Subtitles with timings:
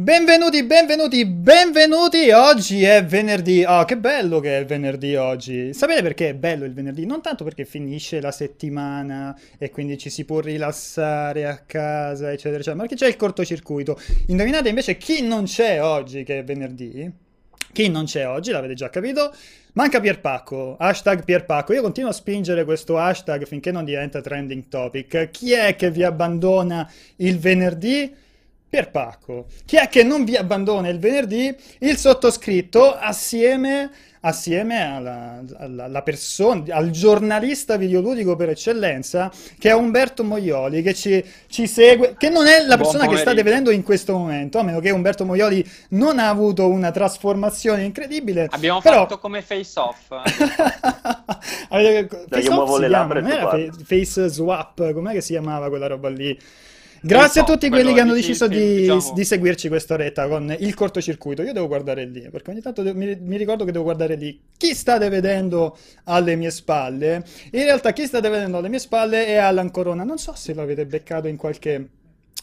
[0.00, 2.30] Benvenuti, benvenuti, benvenuti!
[2.30, 3.64] Oggi è venerdì.
[3.66, 5.74] Oh, che bello che è venerdì oggi.
[5.74, 7.04] Sapete perché è bello il venerdì?
[7.04, 12.60] Non tanto perché finisce la settimana e quindi ci si può rilassare a casa, eccetera,
[12.60, 14.00] eccetera, ma perché c'è il cortocircuito.
[14.28, 17.10] Indovinate invece chi non c'è oggi che è venerdì?
[17.72, 19.34] Chi non c'è oggi, l'avete già capito?
[19.72, 21.72] Manca Pierpacco, hashtag Pierpacco.
[21.72, 25.30] Io continuo a spingere questo hashtag finché non diventa trending topic.
[25.32, 28.26] Chi è che vi abbandona il venerdì?
[28.68, 29.46] Pierpacco.
[29.64, 31.54] Chi è che non vi abbandona il venerdì?
[31.78, 39.74] Il sottoscritto assieme, assieme alla, alla, alla persona, al giornalista videoludico per eccellenza, che è
[39.74, 43.82] Umberto Moioli, che ci, ci segue, che non è la persona che state vedendo in
[43.82, 48.48] questo momento, a meno che Umberto Moioli non ha avuto una trasformazione incredibile.
[48.50, 48.98] Abbiamo però...
[48.98, 50.08] fatto come face off.
[51.70, 56.10] face Dai, off si chiama, non era face swap, com'è che si chiamava quella roba
[56.10, 56.38] lì?
[57.00, 59.12] Grazie a tutti quelli che hanno deciso di, diciamo...
[59.14, 61.42] di, seguirci quest'oretta con il cortocircuito.
[61.42, 64.40] Io devo guardare lì, perché ogni tanto devo, mi, mi, ricordo che devo guardare lì.
[64.56, 67.24] Chi state vedendo alle mie spalle?
[67.52, 70.04] In realtà chi state vedendo alle mie spalle è Alan Corona.
[70.04, 71.88] Non so se l'avete beccato in qualche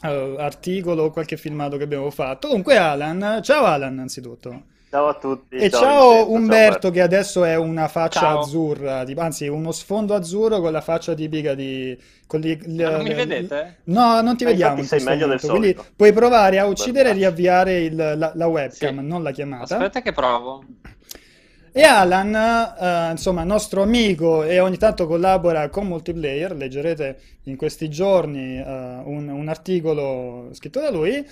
[0.01, 2.47] uh, articolo o qualche filmato che abbiamo fatto.
[2.47, 4.73] Comunque Alan, ciao Alan anzitutto.
[4.89, 5.55] Ciao a tutti.
[5.55, 8.39] E ciao, ciao Umberto, ciao che adesso è una faccia ciao.
[8.39, 11.97] azzurra, anzi uno sfondo azzurro con la faccia tipica di...
[12.27, 13.77] Li, li, non mi vedete?
[13.85, 14.83] No, non ti Ma vediamo.
[14.83, 15.81] Sei meglio momento, del solito.
[15.81, 19.05] Quindi puoi provare a uccidere e riavviare il, la, la, webcam, sì.
[19.05, 19.75] non la chiamata.
[19.75, 20.63] Aspetta che provo.
[21.71, 22.33] E Alan,
[22.77, 28.63] uh, insomma, nostro amico e ogni tanto collabora con Multiplayer, leggerete in questi giorni uh,
[28.65, 31.25] un, un articolo scritto da lui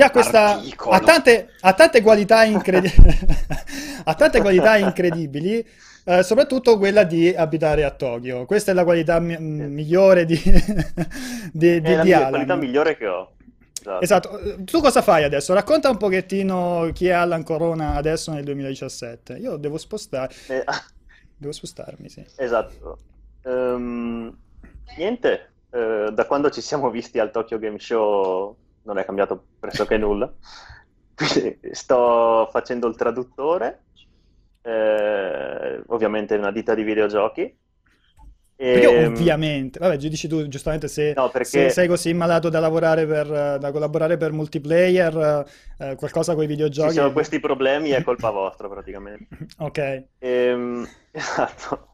[0.00, 2.94] che ha questa ha tante, ha tante qualità incredibili
[4.04, 5.66] ha tante qualità incredibili
[6.04, 10.40] eh, soprattutto quella di abitare a Tokyo questa è la qualità mi- migliore di,
[11.52, 13.32] di, di, è di la qualità migliore che ho
[14.00, 14.38] esatto.
[14.38, 14.64] esatto.
[14.64, 15.52] tu cosa fai adesso?
[15.52, 20.64] racconta un pochettino chi è Alan Corona adesso nel 2017 io devo spostare eh.
[21.36, 22.98] devo spostarmi sì esatto
[23.42, 24.34] um,
[24.96, 28.56] niente uh, da quando ci siamo visti al Tokyo Game Show
[28.90, 30.32] non è cambiato pressoché nulla.
[31.14, 33.84] Quindi sto facendo il traduttore,
[34.62, 37.58] eh, ovviamente una ditta di videogiochi.
[38.56, 38.82] E...
[38.82, 41.48] Ehm, ovviamente, vabbè, dici tu giustamente se, no, perché...
[41.48, 45.46] se, sei così malato da lavorare per, da collaborare per multiplayer,
[45.78, 46.90] eh, qualcosa con i videogiochi.
[46.90, 49.28] Ci sono questi problemi, è colpa vostra praticamente.
[49.58, 50.04] ok.
[50.18, 51.88] Ehm, esatto.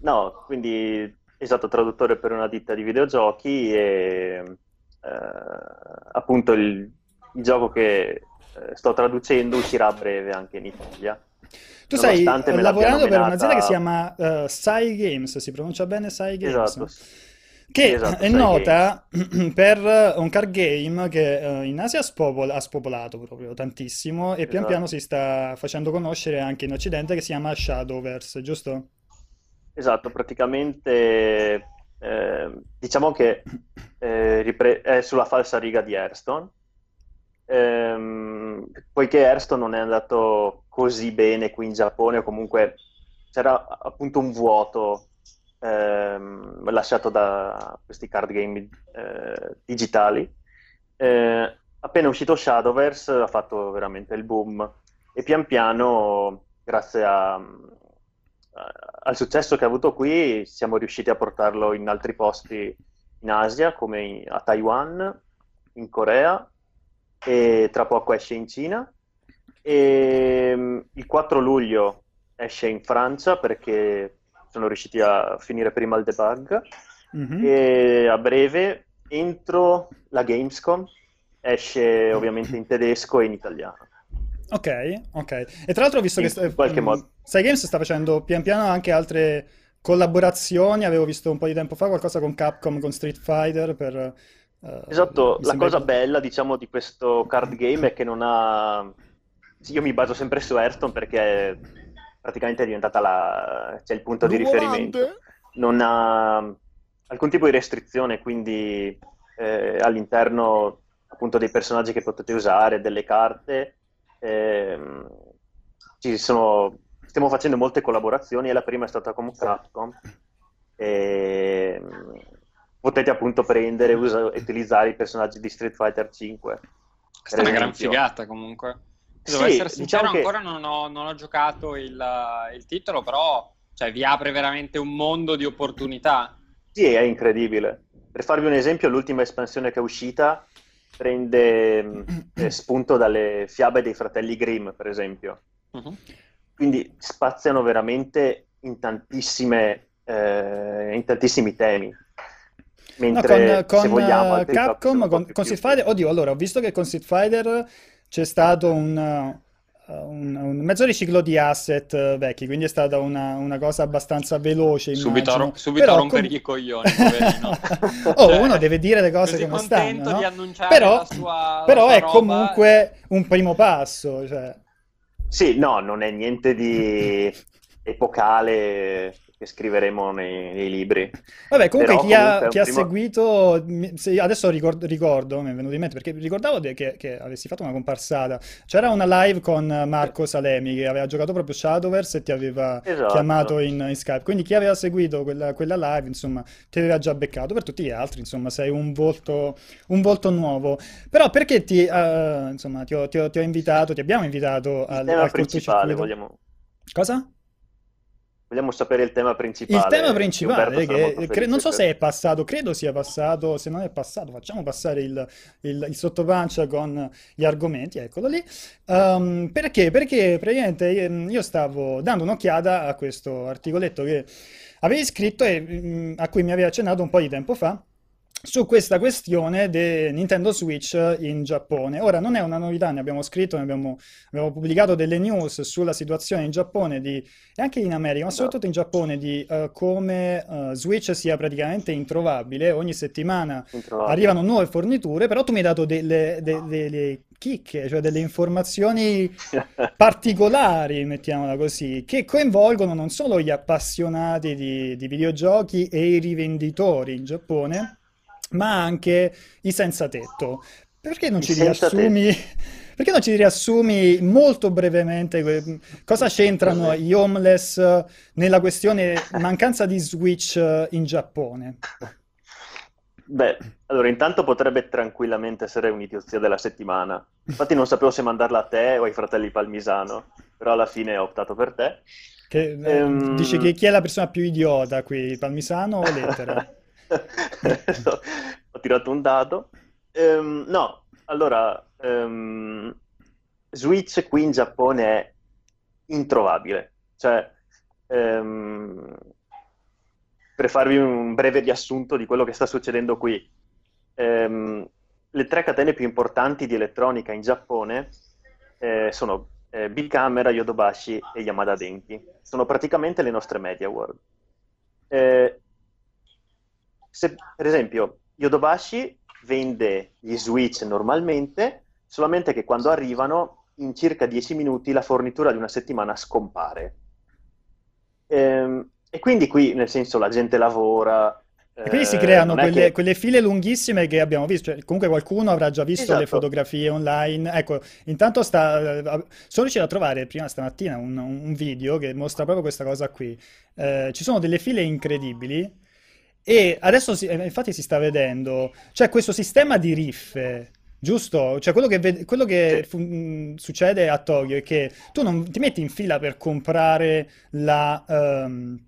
[0.00, 4.42] No, quindi esatto, traduttore per una ditta di videogiochi e
[6.12, 6.90] appunto il,
[7.34, 8.22] il, gioco che eh,
[8.74, 11.20] sto traducendo uscirà a breve anche in Italia.
[11.86, 16.36] Tu stai lavorando per un'azienda che si chiama uh, Sai Games, si pronuncia bene Sai
[16.36, 16.70] Games?
[16.70, 16.88] Esatto.
[17.72, 19.06] Che esatto, è nota
[19.54, 24.48] per un card game che uh, in Asia spopol- ha spopolato proprio tantissimo e esatto.
[24.48, 28.88] pian piano si sta facendo conoscere anche in Occidente che si chiama Shadowverse, giusto?
[29.74, 33.42] Esatto, praticamente eh, diciamo che
[33.98, 36.48] eh, ripre- è sulla falsa riga di Hearthstone,
[37.46, 42.76] ehm, poiché Hearthstone non è andato così bene qui in Giappone, o comunque
[43.30, 45.10] c'era appunto un vuoto
[45.60, 50.28] ehm, lasciato da questi card game eh, digitali.
[50.96, 54.70] Eh, appena uscito Shadowverse ha fatto veramente il boom
[55.12, 57.40] e pian piano, grazie a,
[58.52, 62.74] al successo che ha avuto qui, siamo riusciti a portarlo in altri posti
[63.20, 65.20] in Asia, come in, a Taiwan,
[65.74, 66.48] in Corea
[67.22, 68.90] e tra poco esce in Cina.
[69.62, 74.18] E um, il 4 luglio esce in Francia perché
[74.48, 76.62] sono riusciti a finire prima il debug
[77.16, 77.44] mm-hmm.
[77.44, 80.86] e a breve entro la Gamescom
[81.40, 83.88] esce ovviamente in tedesco e in italiano.
[84.50, 85.32] Ok, ok.
[85.66, 86.46] E tra l'altro ho visto in che...
[86.46, 87.10] In qualche modo.
[87.22, 89.48] Sai Games sta facendo pian piano anche altre
[89.80, 94.14] collaborazioni, avevo visto un po' di tempo fa qualcosa con Capcom, con Street Fighter per...
[94.60, 95.84] Uh, esatto, la cosa che...
[95.84, 98.92] bella diciamo di questo card game è che non ha...
[99.68, 101.58] Io mi baso sempre su Hearthstone perché
[102.20, 103.80] praticamente è diventata la...
[103.84, 105.18] c'è il punto di riferimento.
[105.54, 106.36] Non ha
[107.06, 108.98] alcun tipo di restrizione, quindi
[109.38, 113.79] eh, all'interno appunto dei personaggi che potete usare, delle carte,
[114.20, 114.78] eh,
[115.98, 116.78] ci sono
[117.10, 119.92] stiamo facendo molte collaborazioni e la prima è stata con Capcom.
[120.76, 121.82] E
[122.80, 126.60] potete appunto prendere e utilizzare i personaggi di Street Fighter 5.
[127.20, 128.78] Questa è una gran figata comunque.
[129.22, 130.44] Devo sì, essere sincero, diciamo ancora che...
[130.44, 132.02] non, ho, non, ho, giocato il,
[132.54, 136.38] il titolo, però cioè, vi apre veramente un mondo di opportunità.
[136.70, 137.86] Sì, è incredibile.
[138.10, 140.46] Per farvi un esempio, l'ultima espansione che è uscita
[141.00, 142.04] prende
[142.34, 145.40] eh, spunto dalle fiabe dei fratelli Grimm, per esempio.
[145.70, 145.96] Uh-huh.
[146.54, 151.90] Quindi spaziano veramente in, tantissime, eh, in tantissimi temi.
[152.96, 156.70] Mentre, no, con, con vogliamo, Capcom, con, con Street Fighter, oddio, allora ho visto che
[156.70, 157.66] con Street Fighter
[158.06, 159.40] c'è stato un
[159.92, 164.38] un, un, mezzo riciclo di asset uh, vecchi, quindi è stata una, una cosa abbastanza
[164.38, 164.94] veloce.
[164.94, 166.36] Subito, ro- subito Però, rompergli com...
[166.36, 166.90] i coglioni.
[168.14, 170.10] oh, cioè, uno deve dire le cose come stanno.
[170.10, 170.20] No?
[170.68, 172.12] Però, sua, però è roba...
[172.12, 174.26] comunque un primo passo.
[174.26, 174.54] Cioè.
[175.28, 177.32] Sì, no, non è niente di
[177.82, 181.10] epocale che scriveremo nei, nei libri.
[181.48, 182.78] Vabbè, comunque Però, chi, comunque ha, chi primo...
[182.78, 187.48] ha, seguito, adesso ricordo, ricordo, mi è venuto in mente perché ricordavo che, che, avessi
[187.48, 188.38] fatto una comparsata.
[188.66, 193.14] C'era una live con Marco Salemi che aveva giocato proprio Shadowverse e ti aveva esatto.
[193.14, 194.24] chiamato in, in, Skype.
[194.24, 197.54] Quindi chi aveva seguito quella, quella, live, insomma, ti aveva già beccato.
[197.54, 199.56] Per tutti gli altri, insomma, sei un volto,
[199.86, 200.78] un volto nuovo.
[201.08, 204.84] Però perché ti, uh, insomma, ti ho, ti, ho, ti ho, invitato, ti abbiamo invitato
[204.84, 206.36] al, al principale, vogliamo...
[206.92, 207.26] Cosa?
[208.50, 209.78] Vogliamo sapere il tema principale.
[209.78, 213.80] Il tema principale, che, cre- non so se è passato, credo sia passato, se non
[213.82, 215.24] è passato facciamo passare il,
[215.60, 218.42] il, il sottopancia con gli argomenti, eccolo lì.
[218.86, 219.92] Um, perché?
[219.92, 224.24] Perché praticamente ehm, io stavo dando un'occhiata a questo articoletto che
[224.80, 227.80] avevi scritto e mm, a cui mi avevi accennato un po' di tempo fa
[228.42, 232.00] su questa questione di Nintendo Switch in Giappone.
[232.00, 233.98] Ora non è una novità, ne abbiamo scritto, ne abbiamo,
[234.28, 238.64] abbiamo pubblicato delle news sulla situazione in Giappone di, e anche in America, ma soprattutto
[238.64, 242.70] in Giappone di uh, come uh, Switch sia praticamente introvabile.
[242.70, 244.12] Ogni settimana introvabile.
[244.12, 249.30] arrivano nuove forniture, però tu mi hai dato delle, delle, delle chicche, cioè delle informazioni
[249.96, 257.16] particolari, mettiamola così, che coinvolgono non solo gli appassionati di, di videogiochi e i rivenditori
[257.16, 257.99] in Giappone,
[258.50, 260.62] ma anche i senza tetto.
[261.00, 262.34] Perché non ci riassumi?
[263.00, 270.60] Perché non ci riassumi molto brevemente cosa c'entrano gli homeless nella questione mancanza di Switch
[270.90, 271.78] in Giappone?
[273.24, 277.24] Beh, allora intanto potrebbe tranquillamente essere un'idiozia della settimana.
[277.44, 281.22] Infatti non sapevo se mandarla a te o ai fratelli Palmisano, però alla fine ho
[281.22, 282.00] optato per te.
[282.48, 283.36] Che, um...
[283.36, 286.74] Dice che chi è la persona più idiota qui, Palmisano o Lettera?
[288.70, 289.70] ho tirato un dado.
[290.12, 292.94] Um, no, allora, um,
[293.70, 295.32] Switch qui in Giappone è
[296.06, 296.92] introvabile.
[297.16, 297.50] Cioè,
[298.08, 299.16] um,
[300.56, 303.50] per farvi un breve riassunto di quello che sta succedendo qui,
[305.32, 308.10] le tre catene più importanti di elettronica in Giappone
[308.78, 312.20] eh, sono eh, Bicamera, Yodobashi e Yamada Denki.
[312.42, 314.18] Sono praticamente le nostre media world.
[315.08, 315.60] Eh,
[317.10, 324.54] se, per esempio, Yodobashi vende gli Switch normalmente, solamente che quando arrivano, in circa 10
[324.54, 326.94] minuti, la fornitura di una settimana scompare.
[328.26, 331.42] Ehm, e quindi qui, nel senso, la gente lavora,
[331.82, 332.92] e quindi si creano quelle, che...
[332.92, 334.70] quelle, file lunghissime che abbiamo visto.
[334.70, 336.20] Cioè, comunque qualcuno avrà già visto esatto.
[336.20, 337.50] le fotografie online.
[337.52, 339.22] Ecco, intanto sta, eh, sono
[339.62, 343.38] riuscito a trovare prima stamattina un, un video che mostra proprio questa cosa qui.
[343.74, 345.78] Eh, ci sono delle file incredibili
[346.42, 351.58] e adesso si, eh, infatti si sta vedendo, cioè questo sistema di riffe, giusto?
[351.60, 355.50] Cioè quello che, ved- quello che fu- mm, succede a Tokyo è che tu non
[355.50, 358.78] ti metti in fila per comprare la, um,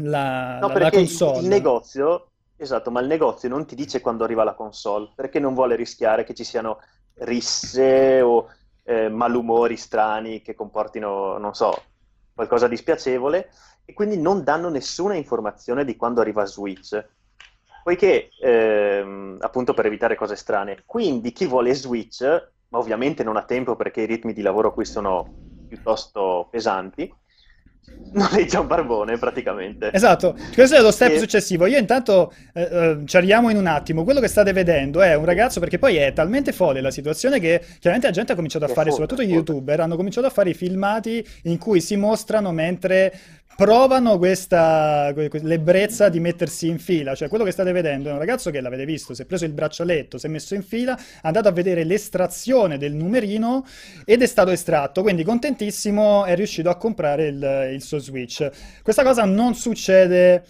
[0.00, 1.40] la, no, la, la console.
[1.40, 5.54] Il negozio, esatto, ma il negozio non ti dice quando arriva la console, perché non
[5.54, 6.78] vuole rischiare che ci siano
[7.20, 8.48] risse o
[8.84, 11.82] eh, malumori strani che comportino, non so,
[12.34, 13.50] qualcosa di spiacevole
[13.88, 17.02] e quindi non danno nessuna informazione di quando arriva Switch,
[17.82, 20.82] poiché ehm, appunto per evitare cose strane.
[20.84, 22.22] Quindi chi vuole Switch,
[22.68, 25.26] ma ovviamente non ha tempo perché i ritmi di lavoro qui sono
[25.66, 27.10] piuttosto pesanti,
[28.12, 29.90] noleggia un barbone praticamente.
[29.90, 31.18] Esatto, questo è lo step e...
[31.18, 31.64] successivo.
[31.64, 34.04] Io intanto eh, eh, ci arriviamo in un attimo.
[34.04, 37.58] Quello che state vedendo è un ragazzo, perché poi è talmente folle la situazione che
[37.78, 40.50] chiaramente la gente ha cominciato a fare, folle, soprattutto gli youtuber, hanno cominciato a fare
[40.50, 43.18] i filmati in cui si mostrano mentre
[43.58, 47.16] provano questa l'ebbrezza di mettersi in fila.
[47.16, 49.50] Cioè, quello che state vedendo è un ragazzo che l'avete visto, si è preso il
[49.50, 53.66] braccialetto, si è messo in fila, è andato a vedere l'estrazione del numerino
[54.04, 55.02] ed è stato estratto.
[55.02, 58.48] Quindi, contentissimo, è riuscito a comprare il, il suo Switch.
[58.80, 60.44] Questa cosa non succede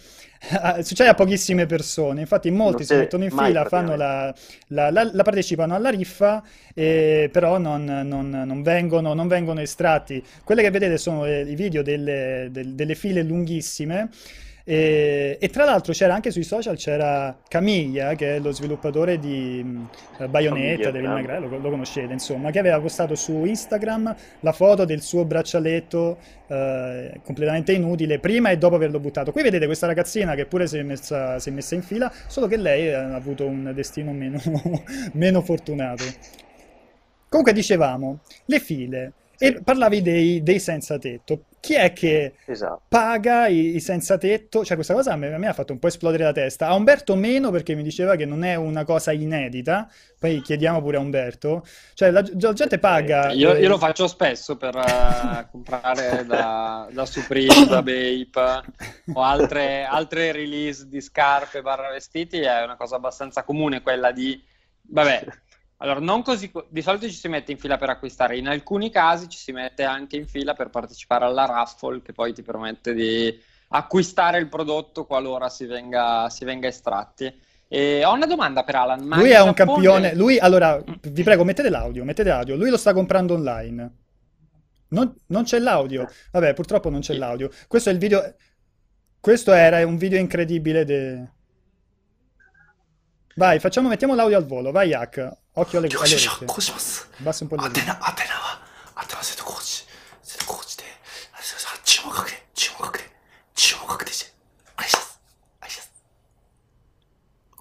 [0.81, 4.33] succede a pochissime persone, infatti molti si mettono in fila, fanno la,
[4.67, 6.41] la, la, la, partecipano alla riffa,
[6.73, 10.23] e, però non, non, non, vengono, non, vengono, estratti.
[10.43, 14.09] Quelle che vedete sono i video delle, del, delle file lunghissime
[14.69, 19.65] E, e, tra l'altro c'era anche sui social c'era Camiglia, che è lo sviluppatore di
[20.19, 24.51] uh, Bayonetta, Devil May Cry, lo, lo, conoscete insomma, che aveva postato su Instagram la
[24.51, 29.31] foto del suo braccialetto uh, completamente inutile prima e dopo averlo buttato.
[29.31, 32.45] Qui vedete questa ragazzina che pure si è messa, si è messa in fila, solo
[32.45, 34.39] che lei ha avuto un destino meno,
[35.13, 36.03] meno fortunato.
[37.27, 39.13] Comunque dicevamo, le file.
[39.41, 41.45] E parlavi dei, dei senza tetto.
[41.61, 42.81] Chi è che esatto.
[42.89, 44.65] paga i, i, senza tetto?
[44.65, 46.67] Cioè, questa cosa a me, a me, ha fatto un po' esplodere la testa.
[46.67, 49.89] A Umberto meno perché mi diceva che non è una cosa inedita.
[50.19, 51.65] Poi chiediamo pure a Umberto.
[51.93, 53.29] Cioè, la, la gente paga.
[53.29, 58.63] Eh, io, io, lo faccio spesso per uh, comprare da, da, Supreme, da Bape
[59.13, 62.39] o altre, altre release di scarpe barra vestiti.
[62.39, 64.41] È una cosa abbastanza comune quella di.
[64.81, 65.23] Vabbè,
[65.81, 69.27] allora, non così, di solito ci si mette in fila per acquistare, in alcuni casi
[69.29, 73.37] ci si mette anche in fila per partecipare alla raffle che poi ti permette di
[73.69, 77.33] acquistare il prodotto qualora si venga, si venga estratti.
[77.71, 79.05] E ho una domanda per Alan.
[79.05, 79.73] Ma lui è un Giappone...
[79.73, 80.15] campione.
[80.15, 82.55] Lui, allora, vi prego, mettete l'audio, mettete l'audio.
[82.55, 83.91] Lui lo sta comprando online.
[84.89, 86.09] Non, non c'è l'audio.
[86.31, 87.19] Vabbè, purtroppo non c'è sì.
[87.19, 87.51] l'audio.
[87.67, 88.35] Questo è il video.
[89.19, 90.83] Questo era un video incredibile.
[90.83, 91.31] De...
[93.35, 94.71] Vai, facciamo, mettiamo l'audio al volo.
[94.71, 95.37] Vai, Yak.
[95.59, 97.09] Ok, eu 領収書発行します。
[97.19, 98.61] バスンポリ宛名、宛名は、
[98.95, 99.85] 宛名は瀬戸康史。
[100.23, 100.83] 瀬戸康史で、
[101.83, 103.05] 注文確定、注文確定、
[103.55, 104.31] 注文確定して、
[104.77, 105.19] お願いします。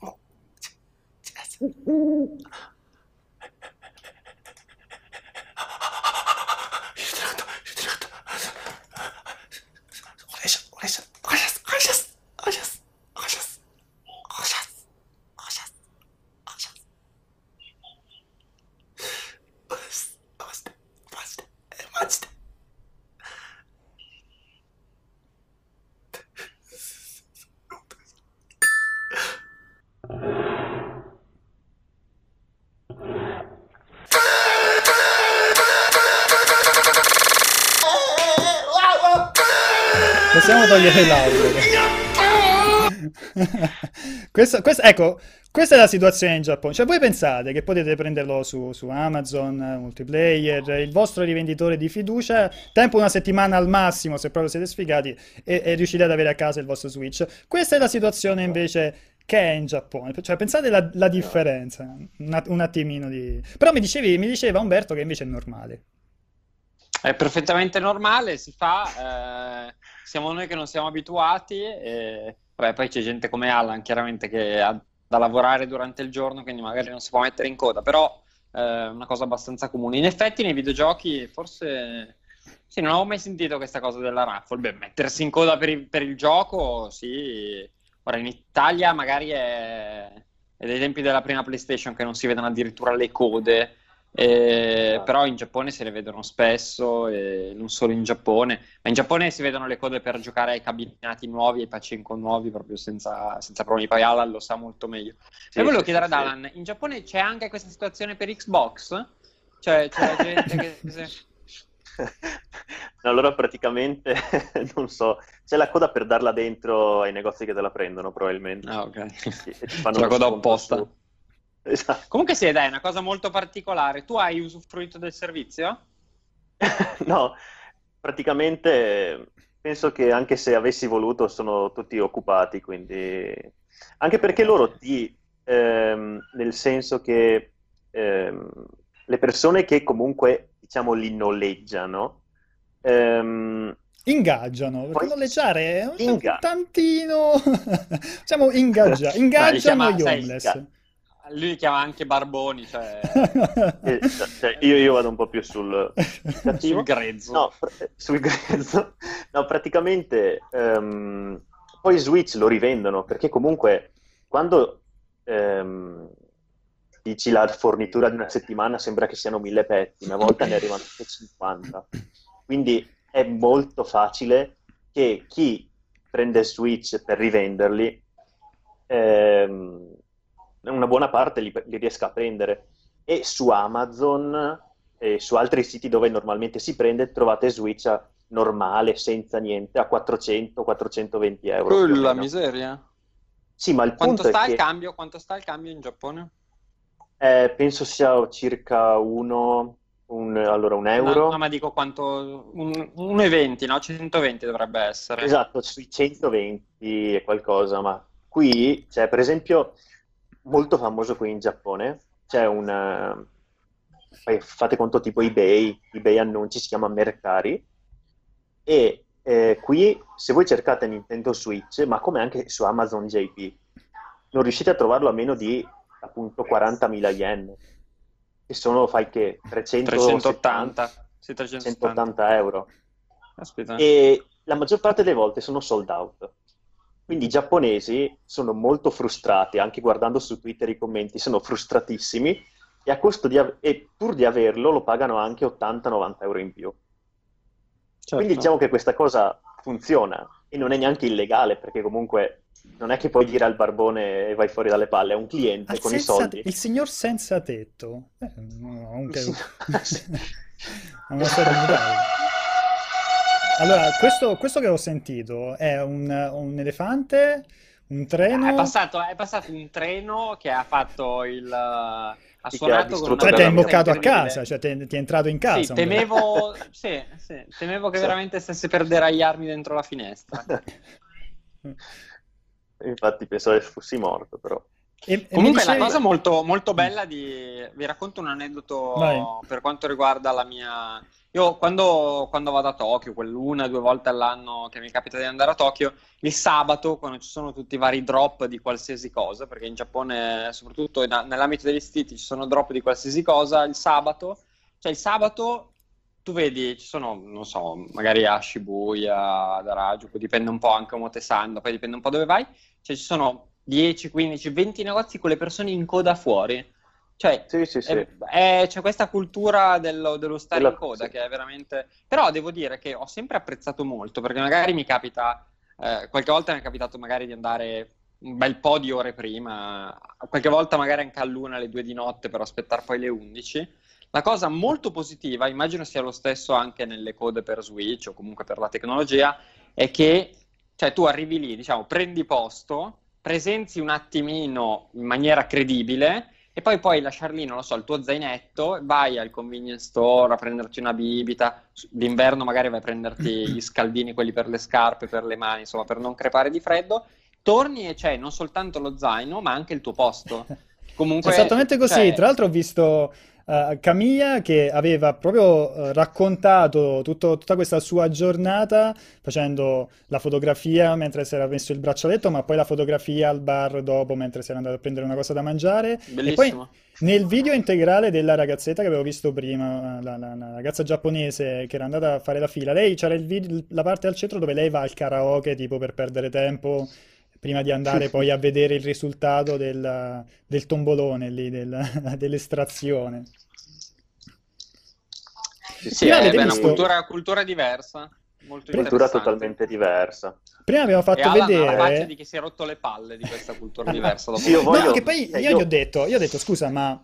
[0.01, 0.17] お
[0.61, 0.71] ち、
[1.25, 2.48] ち、ち、ち、ち、ち、ち、ち、ち、
[40.91, 42.09] ち、Possiamo togliere l'audio.
[44.31, 46.75] questo, questo, ecco, questa è la situazione in Giappone.
[46.75, 52.51] Cioè, voi pensate che potete prenderlo su, su Amazon, multiplayer, il vostro rivenditore di fiducia,
[52.73, 56.35] tempo una settimana al massimo, se proprio siete sfigati, e, e riuscite ad avere a
[56.35, 57.27] casa il vostro Switch.
[57.47, 60.13] Questa è la situazione invece che è in Giappone.
[60.21, 61.83] Cioè, pensate la, la differenza,
[62.19, 63.43] un, un attimino di...
[63.59, 65.83] Però mi, dicevi, mi diceva Umberto che invece è normale.
[67.01, 69.75] È perfettamente normale, si fa, eh,
[70.09, 74.59] siamo noi che non siamo abituati e vabbè, poi c'è gente come Alan chiaramente che
[74.59, 78.23] ha da lavorare durante il giorno, quindi magari non si può mettere in coda, però
[78.51, 79.99] è eh, una cosa abbastanza comune.
[79.99, 82.17] In effetti nei videogiochi forse
[82.67, 85.87] sì, non avevo mai sentito questa cosa della raffle, beh, mettersi in coda per il,
[85.89, 87.69] per il gioco, sì.
[88.05, 90.11] Ora in Italia magari è,
[90.57, 93.77] è dei tempi della prima PlayStation che non si vedono addirittura le code
[94.11, 95.01] eh, ah.
[95.01, 99.31] Però in Giappone se le vedono spesso, e non solo in Giappone, ma in Giappone
[99.31, 103.65] si vedono le code per giocare ai cabinati nuovi, ai pachinko nuovi, proprio senza, senza
[103.65, 103.89] problemi.
[103.89, 105.15] Poi Alan lo sa molto meglio.
[105.51, 108.35] Sì, e volevo sì, chiedere sì, ad Alan, in Giappone c'è anche questa situazione per
[108.35, 109.07] Xbox?
[109.61, 111.09] Cioè c'è gente che...
[113.03, 114.15] allora praticamente
[114.77, 118.69] non so, c'è la coda per darla dentro ai negozi che te la prendono probabilmente.
[118.69, 118.97] Ah ok.
[119.61, 120.77] E fanno la coda apposta.
[120.77, 120.89] Su.
[121.69, 122.07] Esatto.
[122.09, 124.05] Comunque sì, dai, è una cosa molto particolare.
[124.05, 125.81] Tu hai usufruito del servizio?
[127.07, 127.35] no,
[128.01, 133.35] praticamente penso che anche se avessi voluto sono tutti occupati, quindi...
[133.99, 135.15] Anche perché loro ti...
[135.45, 137.53] Ehm, nel senso che
[137.91, 138.51] ehm,
[139.07, 142.23] le persone che comunque, diciamo, li noleggiano...
[142.83, 145.09] Ehm, ingaggiano perché poi...
[145.09, 146.39] noleggiare è un Inga...
[146.41, 147.33] tantino
[148.21, 149.13] diciamo ingaggia...
[149.13, 150.65] ingaggiano gli homeless sai,
[151.31, 153.01] lui li chiama anche Barboni, cioè...
[153.85, 155.93] eh, cioè io, io, vado un po' più sul,
[156.59, 157.33] sul grezzo.
[157.33, 157.53] No,
[157.97, 158.95] sul grezzo.
[159.33, 161.41] No, praticamente um,
[161.81, 163.93] poi Switch lo rivendono, perché comunque
[164.27, 164.83] quando
[165.25, 166.09] um,
[167.03, 170.83] dici la fornitura di una settimana sembra che siano mille petti, una volta ne arrivano
[170.83, 171.89] 50.
[172.45, 174.59] Quindi è molto facile
[174.93, 175.71] che chi
[176.11, 178.03] prende Switch per rivenderli...
[178.87, 179.97] Ehm,
[180.63, 182.69] una buona parte li, li riesca a prendere.
[183.05, 184.61] E su Amazon
[184.99, 191.39] e su altri siti dove normalmente si prende trovate Switch normale, senza niente, a 400-420
[191.43, 191.75] euro.
[191.75, 192.83] Quella miseria.
[193.55, 194.95] Sì, ma il quanto punto sta il cambio?
[194.95, 196.31] Quanto sta il cambio in Giappone?
[197.17, 199.75] Eh, penso sia circa uno, un
[200.09, 201.25] un, allora, un euro.
[201.25, 202.51] No, no, ma dico quanto...
[202.53, 203.79] Un, 1,20, no?
[203.79, 205.23] 120 dovrebbe essere.
[205.23, 209.75] Esatto, sui 120 e qualcosa, ma qui c'è per esempio
[210.49, 213.27] molto famoso qui in Giappone, c'è un...
[214.41, 217.65] fate conto tipo eBay, eBay annunci, si chiama Mercari,
[218.65, 223.55] e eh, qui se voi cercate Nintendo Switch, ma come anche su Amazon JP,
[224.31, 225.67] non riuscite a trovarlo a meno di
[226.01, 227.55] appunto 40.000 yen,
[228.47, 232.69] che sono, fai che, 300, 380, sì, 380 euro.
[233.37, 233.77] Aspetta.
[233.77, 236.33] E la maggior parte delle volte sono sold out.
[237.09, 242.39] Quindi i giapponesi sono molto frustrati, anche guardando su Twitter i commenti, sono frustratissimi
[242.85, 246.53] e, a costo di av- e pur di averlo lo pagano anche 80-90 euro in
[246.53, 246.71] più.
[247.99, 248.17] Certo.
[248.17, 252.43] Quindi diciamo che questa cosa funziona e non è neanche illegale perché comunque
[252.77, 255.73] non è che puoi dire al barbone e vai fuori dalle palle, è un cliente
[255.73, 256.43] al con senza, i soldi.
[256.45, 258.11] Il signor senza tetto.
[258.19, 259.21] Eh, no, anche...
[261.09, 261.53] una storia
[263.59, 267.45] allora, questo, questo, che ho sentito è un, un elefante,
[267.89, 268.49] un treno...
[268.49, 271.53] È passato, è passato, un treno che ha fatto il...
[271.53, 275.39] Ha suonato con Cioè ti è imboccato a casa, cioè ti, ti è entrato in
[275.39, 275.63] casa.
[275.63, 278.03] Sì, temevo, sì, sì, temevo che sì.
[278.03, 280.45] veramente stesse per deragliarmi dentro la finestra.
[282.85, 284.65] Infatti pensavo che fossi morto, però.
[285.05, 285.79] E, Comunque dicevi...
[285.79, 287.67] la cosa molto, molto bella di...
[287.75, 289.23] Vi racconto un aneddoto Vai.
[289.47, 291.03] per quanto riguarda la mia
[291.33, 295.25] io quando, quando, vado a Tokyo, quell'una o due volte all'anno che mi capita di
[295.25, 299.47] andare a Tokyo, il sabato, quando ci sono tutti i vari drop di qualsiasi cosa,
[299.47, 303.75] perché in Giappone, soprattutto in, nell'ambito degli stiti, ci sono drop di qualsiasi cosa, il
[303.75, 304.39] sabato,
[304.79, 305.73] cioè il sabato
[306.23, 310.95] tu vedi, ci sono, non so, magari a Shibuya, ad Harajuku, dipende un po' anche
[310.95, 312.47] a Motesando, poi dipende un po' dove vai,
[312.81, 316.77] cioè ci sono 10, 15, 20 negozi con le persone in coda fuori
[317.19, 317.91] cioè, sì, sì, sì.
[317.91, 320.73] È, è, c'è questa cultura dello, dello stare Della...
[320.73, 321.89] in coda che è veramente...
[322.07, 325.45] Però devo dire che ho sempre apprezzato molto, perché magari mi capita,
[325.81, 329.99] eh, qualche volta mi è capitato magari di andare un bel po' di ore prima,
[330.29, 333.69] qualche volta magari anche all'una, alle due di notte per aspettare poi le 11.
[334.11, 338.45] La cosa molto positiva, immagino sia lo stesso anche nelle code per Switch o comunque
[338.45, 339.37] per la tecnologia,
[339.75, 340.37] è che
[340.77, 346.79] cioè, tu arrivi lì, diciamo, prendi posto, presenzi un attimino in maniera credibile e poi
[346.79, 350.81] puoi lasciar lì, non lo so, il tuo zainetto, vai al convenience store a prenderti
[350.81, 355.37] una bibita, d'inverno magari vai a prenderti gli scaldini, quelli per le scarpe, per le
[355.37, 357.05] mani, insomma, per non crepare di freddo,
[357.43, 360.47] torni e c'è non soltanto lo zaino, ma anche il tuo posto.
[360.97, 362.15] Comunque, Esattamente così, cioè...
[362.15, 363.13] tra l'altro ho visto
[363.49, 370.95] uh, Camilla che aveva proprio uh, raccontato tutto, tutta questa sua giornata facendo la fotografia
[370.95, 374.51] mentre si era messo il braccialetto, ma poi la fotografia al bar dopo mentre si
[374.51, 375.99] era andato a prendere una cosa da mangiare.
[376.09, 376.31] Bellissimo.
[376.31, 376.67] E poi
[377.01, 381.77] nel video integrale della ragazzetta che avevo visto prima, la, la, la, ragazza giapponese che
[381.77, 384.69] era andata a fare la fila, lei c'era video, la parte al centro dove lei
[384.69, 386.89] va al karaoke tipo per perdere tempo
[387.39, 391.79] prima di andare poi a vedere il risultato del, del tombolone lì, del,
[392.19, 393.23] dell'estrazione.
[395.79, 398.11] Sì, sì è beh, una cultura, cultura diversa.
[398.47, 400.39] Molto cultura totalmente diversa.
[400.65, 401.65] Prima abbiamo fatto e vedere.
[401.65, 404.35] la faccia di chi si è rotto le palle di questa cultura diversa.
[404.37, 404.85] sì, io voglio...
[404.85, 405.59] No, che poi eh, io, io...
[405.59, 407.01] Gli ho detto, io ho detto, scusa, ma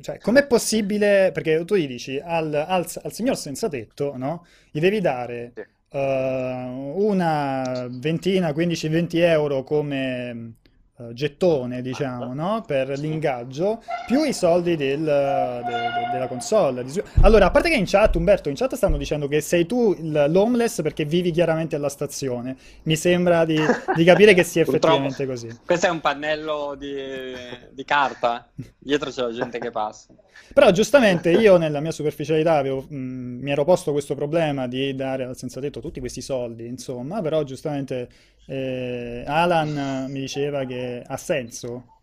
[0.00, 1.30] cioè, com'è possibile?
[1.32, 4.46] Perché tu gli dici al, al, al signor senza tetto, no?
[4.70, 10.54] Gli devi dare sì uh, una ventina, 15-20 euro come
[10.98, 12.62] uh, gettone, diciamo, no?
[12.66, 16.84] per l'ingaggio, più i soldi del, de, de, della console.
[17.22, 20.82] Allora, a parte che in chat, Umberto, in chat stanno dicendo che sei tu l'homeless
[20.82, 22.56] perché vivi chiaramente alla stazione.
[22.82, 23.58] Mi sembra di,
[23.94, 25.48] di capire che sia effettivamente così.
[25.64, 26.94] Questo è un pannello di,
[27.70, 30.14] di carta, dietro c'è la gente che passa.
[30.52, 35.24] Però giustamente io nella mia superficialità avevo, mh, mi ero posto questo problema di dare
[35.24, 38.08] al senza tetto tutti questi soldi, insomma, però giustamente
[38.48, 42.00] eh, Alan mi diceva che ha senso.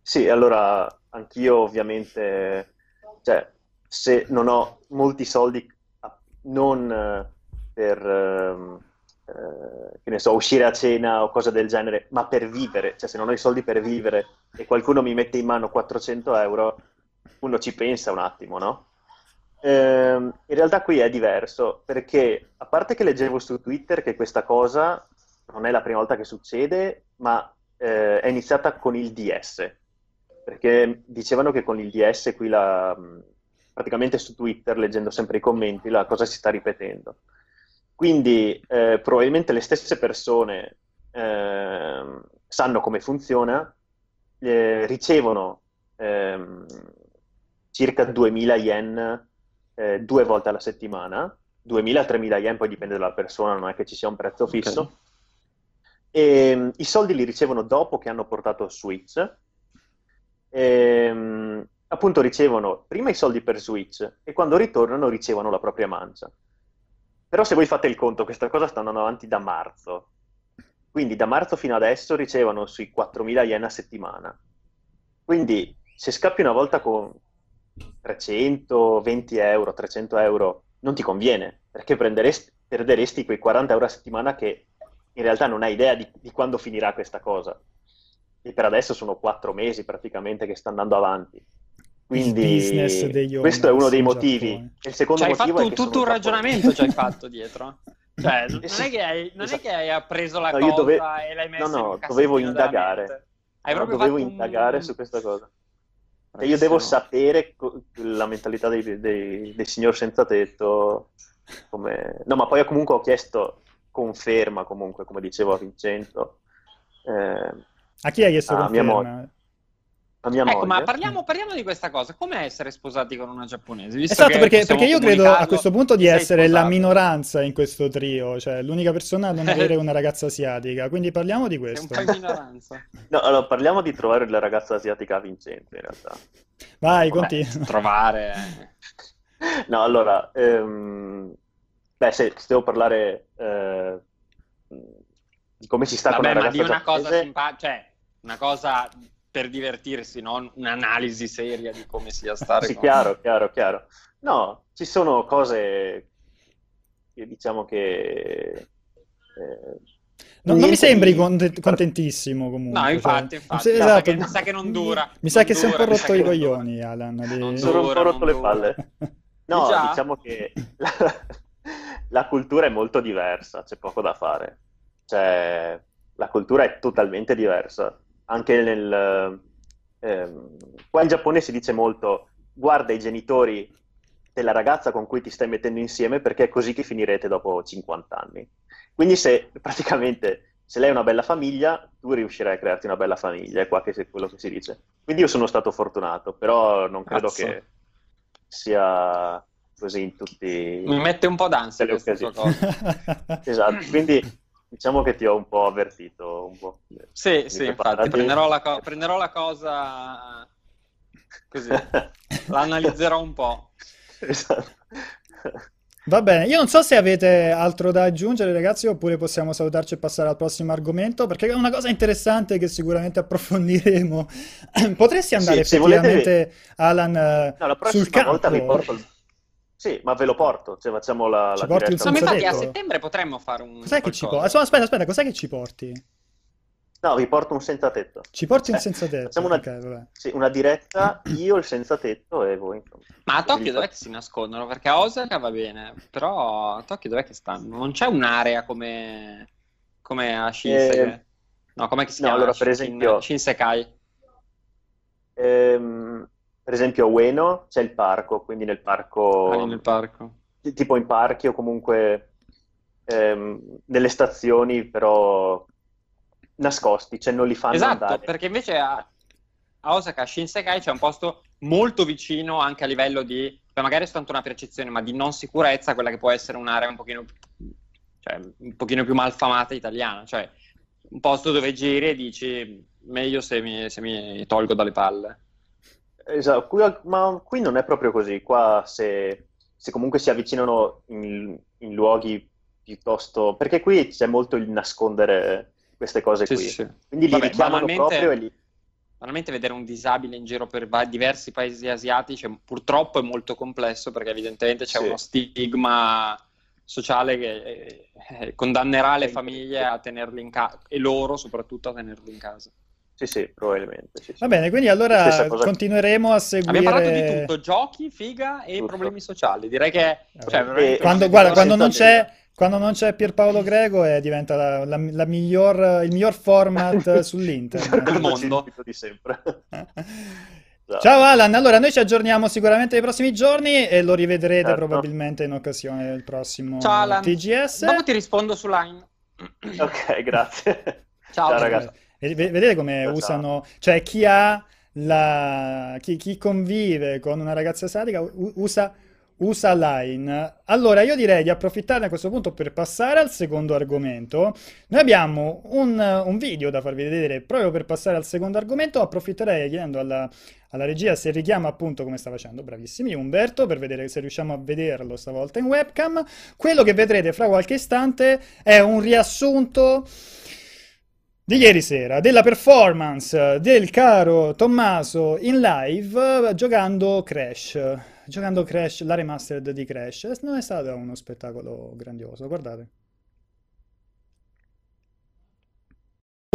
[0.00, 2.74] Sì, allora anch'io ovviamente,
[3.22, 3.46] cioè,
[3.86, 5.70] se non ho molti soldi,
[6.42, 7.28] non
[7.74, 8.78] per, ehm,
[9.26, 13.08] eh, che ne so, uscire a cena o cose del genere, ma per vivere, cioè
[13.08, 16.76] se non ho i soldi per vivere e qualcuno mi mette in mano 400 euro,
[17.40, 18.86] uno ci pensa un attimo, no?
[19.60, 24.44] Eh, in realtà qui è diverso perché a parte che leggevo su Twitter che questa
[24.44, 25.06] cosa
[25.52, 29.70] non è la prima volta che succede, ma eh, è iniziata con il DS,
[30.44, 32.96] perché dicevano che con il DS qui la,
[33.72, 37.16] praticamente su Twitter, leggendo sempre i commenti, la cosa si sta ripetendo.
[37.94, 40.76] Quindi eh, probabilmente le stesse persone
[41.10, 43.74] eh, sanno come funziona,
[44.38, 45.62] eh, ricevono
[45.96, 46.66] ehm,
[47.70, 49.28] circa 2000 yen
[49.74, 51.36] eh, due volte alla settimana,
[51.68, 54.80] 2000-3000 yen, poi dipende dalla persona, non è che ci sia un prezzo fisso.
[54.80, 54.96] Okay.
[56.16, 59.36] E, um, I soldi li ricevono dopo che hanno portato Switch.
[60.48, 65.86] E, um, appunto ricevono prima i soldi per Switch e quando ritornano ricevono la propria
[65.86, 66.32] mancia.
[67.28, 70.08] Però se voi fate il conto, questa cosa sta andando avanti da marzo.
[70.90, 74.34] Quindi da marzo fino adesso ricevono sui 4.000 yen a settimana.
[75.22, 77.12] Quindi se scappi una volta con
[78.00, 84.68] 320 euro, 300 euro, non ti conviene, perché perderesti quei 40 euro a settimana che
[85.16, 87.58] in realtà non hai idea di, di quando finirà questa cosa.
[88.42, 91.44] E per adesso sono quattro mesi praticamente che sta andando avanti.
[92.06, 92.70] Quindi
[93.40, 94.70] questo è uno dei motivi.
[94.82, 97.78] Il secondo cioè, motivo hai fatto tutto un ragionamento ci hai fatto dietro.
[98.14, 100.94] Cioè, non, è che hai, non è che hai appreso la no, cosa dove...
[100.94, 103.26] e l'hai messa No, no, dovevo indagare.
[103.62, 104.82] Hai no, dovevo indagare un...
[104.82, 105.50] su questa cosa.
[106.38, 107.56] E io devo sapere
[107.94, 111.10] la mentalità dei, dei, dei signor senza tetto.
[111.70, 112.22] Come...
[112.26, 113.62] No, ma poi comunque ho chiesto
[113.96, 116.40] conferma, comunque, come dicevo a Vincenzo.
[117.04, 117.64] Eh,
[118.02, 118.82] a chi hai chiesto conferma?
[118.82, 119.30] Mia moglie
[120.26, 120.66] a mia ecco, moglie.
[120.66, 122.14] ma parliamo, parliamo, di questa cosa.
[122.14, 123.96] Come essere sposati con una giapponese?
[123.96, 126.64] Visto esatto, perché, perché, io credo a questo punto di essere sposato.
[126.64, 130.88] la minoranza in questo trio, cioè l'unica persona a non avere una ragazza asiatica.
[130.88, 131.94] Quindi parliamo di questo.
[131.94, 132.84] È un po' minoranza.
[133.08, 136.16] no, allora parliamo di trovare la ragazza asiatica vincente, in realtà.
[136.80, 137.64] Vai, continua.
[137.64, 138.34] Trovare.
[139.68, 141.32] no, allora, ehm...
[141.96, 143.98] beh, se, se devo parlare eh...
[145.56, 147.08] di come si sta Vabbè, con la ragazza ma di una giapponese...
[147.08, 148.88] cosa simpatica, cioè una cosa
[149.30, 152.66] per divertirsi, non un'analisi seria di come sia stare.
[152.66, 152.82] sì, con...
[152.82, 153.86] chiaro, chiaro, chiaro.
[154.20, 156.08] No, ci sono cose
[157.14, 158.68] che diciamo che...
[159.36, 159.80] Eh,
[160.42, 162.80] non, non mi sembri contentissimo comunque.
[162.80, 163.70] No, infatti, cioè, infatti.
[163.70, 164.14] Esatto.
[164.14, 165.10] mi sa che non dura.
[165.20, 167.16] Mi sa che sei un po' rotto i coglioni, Alan.
[167.16, 167.36] Di...
[167.36, 168.92] Non sono un po' rotto le palle.
[169.46, 171.26] No, diciamo che la,
[172.08, 174.58] la, cultura è molto diversa, c'è poco da fare.
[175.04, 175.80] Cioè,
[176.16, 179.40] la cultura è totalmente diversa anche nel...
[180.00, 180.56] Ehm,
[180.90, 183.74] qua in Giappone si dice molto guarda i genitori
[184.32, 188.16] della ragazza con cui ti stai mettendo insieme perché è così che finirete dopo 50
[188.16, 188.48] anni.
[188.94, 193.14] Quindi se praticamente se lei è una bella famiglia, tu riuscirai a crearti una bella
[193.14, 194.80] famiglia, è qua che è quello che si dice.
[195.04, 197.44] Quindi io sono stato fortunato, però non credo Cazzo.
[197.44, 197.64] che
[198.48, 199.44] sia
[199.78, 203.40] così in tutti Mi mette un po' d'ansia questa cosa.
[203.44, 206.48] esatto, quindi Diciamo che ti ho un po' avvertito.
[206.50, 206.80] Un po'.
[207.12, 210.46] Sì, Mi sì, infatti, prenderò la, co- prenderò la cosa
[211.48, 211.70] così,
[212.46, 213.70] l'analizzerò un po'.
[214.20, 214.74] Esatto.
[216.08, 219.98] Va bene, io non so se avete altro da aggiungere ragazzi oppure possiamo salutarci e
[219.98, 224.28] passare al prossimo argomento perché è una cosa interessante che sicuramente approfondiremo.
[224.96, 226.52] Potresti andare sì, effettivamente, volete...
[226.76, 227.12] Alan,
[227.58, 228.30] no, la sul campo?
[228.30, 229.04] volta vi porto il
[229.76, 232.10] sì, ma ve lo porto, cioè facciamo la, ci la porti diretta.
[232.10, 234.56] Ma infatti a settembre potremmo fare un Cos'è che ci porti?
[234.56, 236.04] Aspetta, aspetta, cos'è che ci porti?
[237.02, 238.22] No, vi porto un senza tetto.
[238.30, 239.26] Ci porti un eh, senza tetto?
[239.26, 242.82] Facciamo una, okay, sì, una diretta, io il senza tetto e voi.
[243.24, 244.66] Ma a Tokyo dov'è che si nascondono?
[244.66, 247.76] Perché a Osaka va bene, però a Tokyo dov'è che stanno?
[247.76, 249.48] Non c'è un'area come,
[250.00, 250.98] come a Shinsekai?
[250.98, 251.24] Eh,
[251.74, 252.42] no, com'è che si no, chiama?
[252.42, 253.20] allora per esempio...
[253.20, 253.94] Shinsekai.
[255.34, 256.28] Ehm,
[256.66, 259.50] per esempio a Ueno c'è il parco, quindi nel parco...
[259.50, 260.32] Ah, nel parco.
[260.74, 262.30] Tipo in parchi o comunque
[263.04, 265.64] ehm, nelle stazioni, però
[266.56, 268.18] nascosti, cioè non li fanno esatto, andare.
[268.18, 273.22] perché invece a, a Osaka, a Shinsekai, c'è un posto molto vicino anche a livello
[273.22, 276.88] di, magari è soltanto una percezione, ma di non sicurezza, quella che può essere un'area
[276.88, 277.24] un pochino,
[278.18, 280.50] cioè, un pochino più malfamata italiana, cioè
[281.10, 285.42] un posto dove giri e dici meglio se mi, se mi tolgo dalle palle.
[286.28, 288.42] Esatto, qui, ma qui non è proprio così.
[288.42, 292.48] Qua se, se comunque si avvicinano in, in, luoghi
[292.82, 293.54] piuttosto...
[293.54, 296.64] Perché qui c'è molto il nascondere queste cose sì, qui.
[296.64, 296.86] Sì.
[297.08, 298.52] Quindi li Vabbè, richiamano proprio e li...
[299.18, 304.28] Banalmente vedere un disabile in giro per diversi paesi asiatici purtroppo è molto complesso perché
[304.30, 305.06] evidentemente c'è sì.
[305.06, 306.38] uno stigma
[306.84, 312.30] sociale che eh, condannerà le famiglie a tenerli in casa e loro soprattutto a tenerli
[312.30, 312.70] in casa.
[313.16, 314.10] Sì, sì, probabilmente.
[314.12, 314.36] Sì, sì.
[314.40, 316.78] Va bene, quindi allora continueremo a seguire...
[316.78, 318.86] Abbiamo parlato di tutto, giochi, figa e tutto.
[318.86, 319.70] problemi sociali.
[319.70, 320.18] Direi che...
[320.46, 320.98] Cioè, e...
[321.00, 325.24] quando, guarda, quando non, c'è, quando non c'è Pierpaolo Grego è, diventa la, la, la
[325.24, 328.02] miglior, il miglior format sull'internet.
[328.02, 328.66] del mondo.
[328.84, 329.40] Di sempre.
[331.00, 334.86] Ciao Alan, allora noi ci aggiorniamo sicuramente nei prossimi giorni e lo rivedrete certo.
[334.86, 337.22] probabilmente in occasione del prossimo Ciao, Alan.
[337.22, 337.86] TGS.
[337.86, 339.08] Dopo ti rispondo su Line.
[339.80, 341.06] ok, grazie.
[341.32, 342.04] Ciao, Ciao ragazzi.
[342.18, 343.12] Vedete come Ciao.
[343.14, 348.24] usano, cioè chi ha la, chi, chi convive con una ragazza sadica
[348.54, 348.94] usa
[349.38, 350.54] usa Line.
[350.66, 354.54] Allora, io direi di approfittarne a questo punto per passare al secondo argomento.
[354.88, 359.00] Noi abbiamo un, un video da farvi vedere proprio per passare al secondo argomento.
[359.00, 360.28] Approfitterei chiedendo alla,
[360.70, 364.58] alla regia se richiama appunto come sta facendo, bravissimi Umberto, per vedere se riusciamo a
[364.58, 366.24] vederlo stavolta in webcam.
[366.56, 370.06] Quello che vedrete fra qualche istante è un riassunto
[371.48, 377.78] di ieri sera, della performance del caro Tommaso in live giocando Crash
[378.26, 380.24] giocando Crash, la remastered di Crash.
[380.42, 382.88] Non è stato uno spettacolo grandioso, guardate.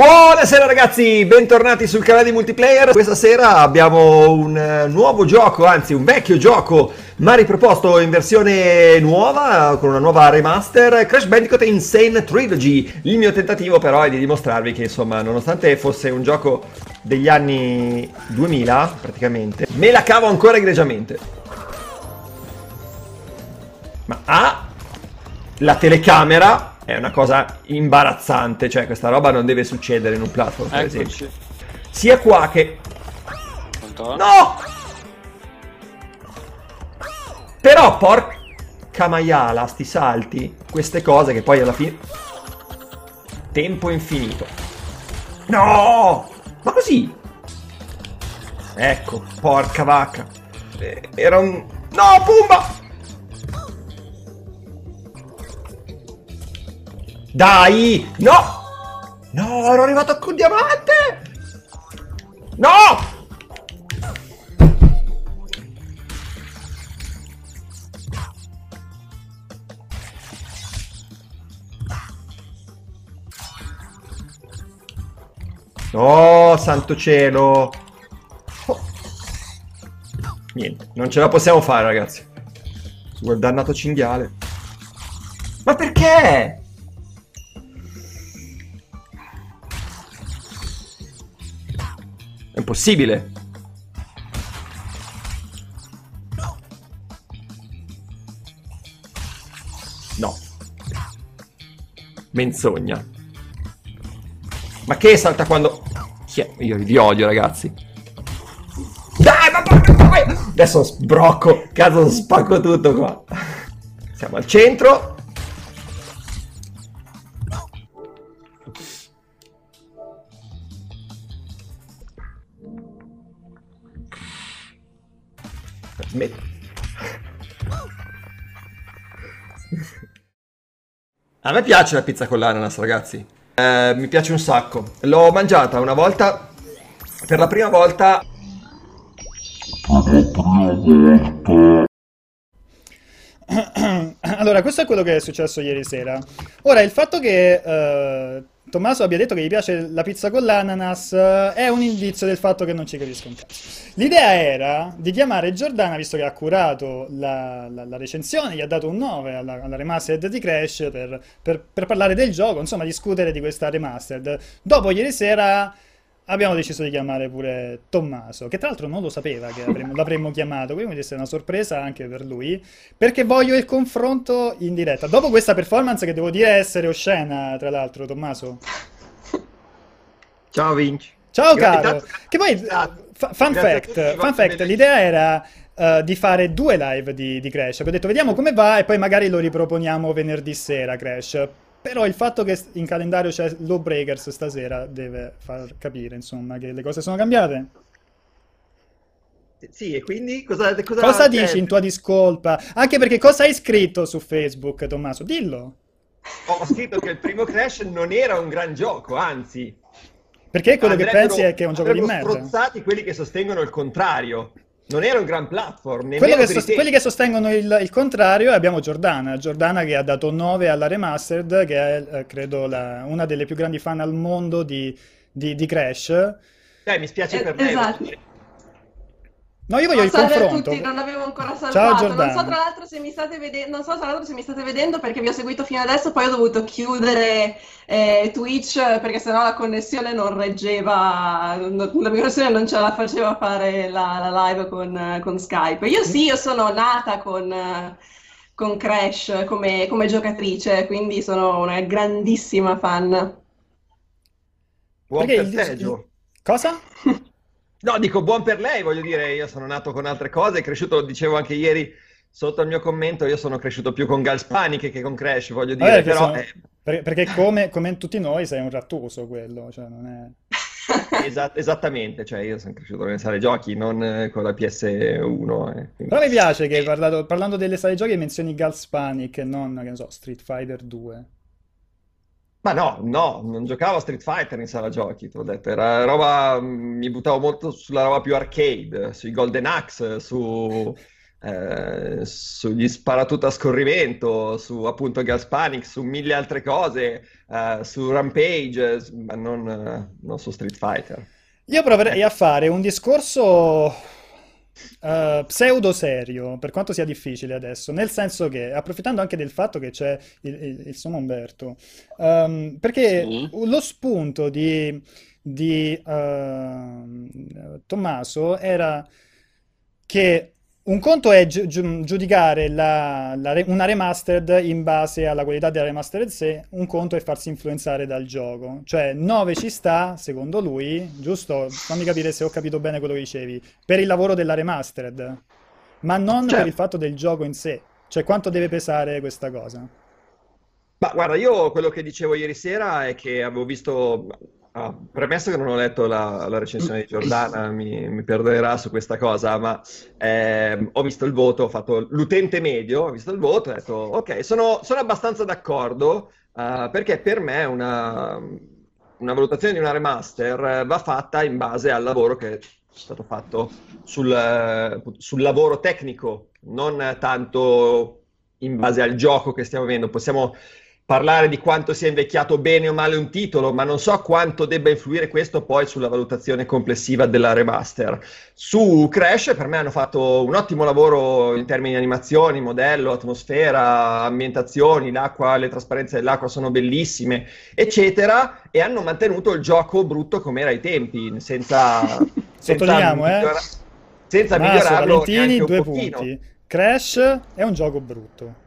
[0.01, 2.89] Buonasera ragazzi, bentornati sul canale di multiplayer.
[2.89, 8.99] Questa sera abbiamo un uh, nuovo gioco, anzi un vecchio gioco, ma riproposto in versione
[8.99, 13.01] nuova, con una nuova remaster, Crash Bandicoot Insane Trilogy.
[13.03, 16.63] Il mio tentativo però è di dimostrarvi che insomma, nonostante fosse un gioco
[17.03, 21.19] degli anni 2000 praticamente, me la cavo ancora egregiamente.
[24.05, 24.65] Ma A,
[25.59, 30.69] la telecamera è una cosa imbarazzante, cioè questa roba non deve succedere in un platform,
[30.69, 30.97] per Eccoci.
[30.97, 31.29] esempio.
[31.89, 32.79] Sia qua che...
[33.79, 34.15] Pronto?
[34.15, 34.55] No!
[37.61, 41.97] Però porca maiala, sti salti, queste cose che poi alla fine...
[43.51, 44.45] Tempo infinito.
[45.47, 46.29] No!
[46.63, 47.13] Ma così?
[48.75, 50.25] Ecco, porca vacca.
[50.79, 51.63] Eh, era un...
[51.91, 52.80] No, Pumba!
[57.33, 58.05] Dai!
[58.17, 58.59] No!
[59.31, 61.21] No, ero arrivato con diamante!
[62.57, 63.19] No!
[75.93, 77.71] Oh, santo cielo!
[78.65, 78.79] Oh.
[80.53, 82.25] Niente, non ce la possiamo fare, ragazzi.
[83.21, 84.33] Quel dannato cinghiale.
[85.63, 86.60] Ma perché?
[92.71, 93.31] È impossibile.
[100.15, 100.37] No.
[102.31, 103.05] Menzogna.
[104.85, 105.83] Ma che salta quando...
[106.59, 107.73] Io vi odio, ragazzi.
[109.17, 109.91] Dai, ma porca
[110.51, 111.67] Adesso sbrocco.
[111.73, 113.21] Cazzo, spacco tutto qua.
[114.13, 115.17] Siamo al centro.
[131.51, 133.25] A me piace la pizza con l'ananas, ragazzi.
[133.53, 134.93] Eh, mi piace un sacco.
[135.01, 136.47] L'ho mangiata una volta.
[137.27, 138.23] Per la prima volta.
[144.21, 146.17] Allora, questo è quello che è successo ieri sera.
[146.61, 151.11] Ora, il fatto che uh, Tommaso abbia detto che gli piace la pizza con l'ananas
[151.11, 153.59] è un indizio del fatto che non ci capisco un cazzo.
[153.95, 158.67] L'idea era di chiamare Giordana, visto che ha curato la, la, la recensione, gli ha
[158.67, 162.85] dato un 9 alla, alla remastered di Crash per, per, per, parlare del gioco, insomma
[162.85, 164.39] discutere di questa remastered.
[164.61, 165.75] Dopo ieri sera
[166.31, 170.31] abbiamo deciso di chiamare pure Tommaso, che tra l'altro non lo sapeva che avremmo, l'avremmo
[170.31, 172.63] chiamato, quindi questa è una sorpresa anche per lui,
[172.97, 175.07] perché voglio il confronto in diretta.
[175.07, 178.59] Dopo questa performance che devo dire essere oscena, tra l'altro, Tommaso.
[180.49, 181.09] Ciao Vinci.
[181.31, 182.03] Ciao caro.
[182.27, 187.49] Che poi, fun fact, fun fact l'idea era uh, di fare due live di, di
[187.49, 187.79] Crash.
[187.79, 191.47] Ho detto vediamo come va e poi magari lo riproponiamo venerdì sera Crash.
[191.81, 196.81] Però il fatto che in calendario c'è Lawbreakers stasera deve far capire, insomma, che le
[196.83, 197.65] cose sono cambiate.
[199.69, 202.59] Sì, e quindi cosa, cosa, cosa dici in tua discolpa?
[202.73, 205.23] Anche perché cosa hai scritto su Facebook, Tommaso?
[205.23, 205.75] Dillo.
[206.47, 209.75] Ho scritto che il primo Crash non era un gran gioco, anzi.
[210.49, 212.29] Perché quello che pensi è che è un gioco di merda.
[212.29, 214.51] Sono strozzati quelli che sostengono il contrario.
[214.91, 216.17] Non era un gran platform.
[216.19, 219.37] Che sost- quelli che sostengono il, il, contrario abbiamo Giordana.
[219.37, 223.55] Giordana che ha dato 9 alla Remastered, che è eh, credo la, una delle più
[223.55, 224.97] grandi fan al mondo di,
[225.31, 226.35] di, di Crash.
[226.83, 227.69] Dai, mi spiace eh, per lei.
[227.69, 228.29] Esatto.
[229.71, 230.69] No, io voglio il confronto.
[230.69, 231.71] Tutti, non avevo ancora salvato.
[231.71, 232.25] Ciao Giordano.
[232.25, 234.63] Non so tra l'altro se mi state vedendo, non so tra l'altro se mi state
[234.63, 239.41] vedendo perché vi ho seguito fino adesso, poi ho dovuto chiudere eh, Twitch perché sennò
[239.43, 244.67] la connessione non reggeva, la mia connessione non ce la faceva fare la, la live
[244.67, 245.87] con, con, Skype.
[245.87, 247.97] Io sì, io sono nata con,
[248.53, 253.37] con Crash come, come giocatrice, quindi sono una grandissima fan.
[255.07, 256.09] Buon perché festeggio.
[256.43, 256.77] Cosa?
[257.81, 261.35] No, dico buon per lei, voglio dire, io sono nato con altre cose, cresciuto, dicevo
[261.37, 261.91] anche ieri
[262.29, 265.89] sotto il mio commento, io sono cresciuto più con Galspanic che con Crash, voglio dire,
[265.89, 266.17] Vabbè, però...
[266.19, 266.47] sono- eh,
[266.83, 270.29] per- perché come, come tutti noi sei un rattoso quello, cioè non è...
[271.25, 275.69] Esa- esattamente, cioè io sono cresciuto nelle sale giochi, non eh, con la PS1.
[275.69, 279.37] eh, quindi- Però mi piace che hai parlato- parlando delle sale giochi menzioni Gals Panic
[279.39, 281.25] e non, che ne so, Street Fighter 2.
[282.63, 286.03] Ma no, no, non giocavo a Street Fighter in sala giochi, te l'ho detto, era
[286.03, 290.95] roba, mm, mi buttavo molto sulla roba più arcade, sui Golden Axe, su,
[291.41, 298.11] eh, sugli sparatutto a scorrimento, su appunto Gas Panic, su mille altre cose, eh, su
[298.11, 301.27] Rampage, ma non, eh, non su Street Fighter.
[301.65, 303.91] Io proverei a fare un discorso
[305.01, 309.79] eh, pseudo serio, per quanto sia difficile adesso, nel senso che, approfittando anche del fatto
[309.79, 311.77] che c'è il, il, il Sono Umberto,
[312.17, 313.49] ehm, perché Sì.
[313.51, 315.01] lo spunto di,
[315.41, 319.07] di ehm, Tommaso era
[320.05, 320.55] che
[320.91, 325.85] un conto è giu- giudicare la- la re- una remastered in base alla qualità della
[325.85, 328.81] remastered sé, un conto è farsi influenzare dal gioco.
[328.83, 331.67] Cioè, 9 ci sta, secondo lui, giusto?
[331.69, 335.43] Fammi capire se ho capito bene quello che dicevi, per il lavoro della remastered,
[336.01, 336.67] ma non per Certo.
[336.67, 337.81] il fatto del gioco in sé.
[338.07, 339.87] Cioè, quanto deve pesare questa cosa?
[340.97, 344.27] Ma guarda, io quello che dicevo ieri sera è che avevo visto,
[344.73, 348.89] ah, premesso che non ho letto la, la recensione di Giordana, mi, mi perdonerà su
[348.89, 349.81] questa cosa, ma
[350.17, 353.75] ehm, ho visto il voto, ho fatto l'utente medio, ho visto il voto e ho
[353.75, 358.39] detto, ok, sono, sono abbastanza d'accordo, eh, perché per me una,
[359.17, 362.59] una valutazione di una remaster eh, va fatta in base al lavoro che è
[362.93, 363.71] stato fatto
[364.03, 368.17] sul, eh, sul lavoro tecnico, non tanto
[368.59, 370.09] in base al gioco che stiamo vedendo.
[370.09, 370.55] Possiamo
[371.11, 374.91] parlare di quanto sia invecchiato bene o male un titolo, ma non so quanto debba
[374.91, 378.17] influire questo poi sulla valutazione complessiva della remaster.
[378.53, 384.21] Su Crash per me hanno fatto un ottimo lavoro in termini di animazioni, modello, atmosfera,
[384.21, 387.45] ambientazioni, l'acqua, le trasparenze dell'acqua sono bellissime,
[387.75, 392.05] eccetera, e hanno mantenuto il gioco brutto come era ai tempi, senza,
[392.57, 393.33] senza Sottolineiamo, eh?
[393.33, 393.59] migliora-
[394.27, 396.17] senza Maso, migliorarlo Valentini, neanche un due pochino.
[396.19, 396.39] punti.
[396.67, 398.60] Crash è un gioco brutto.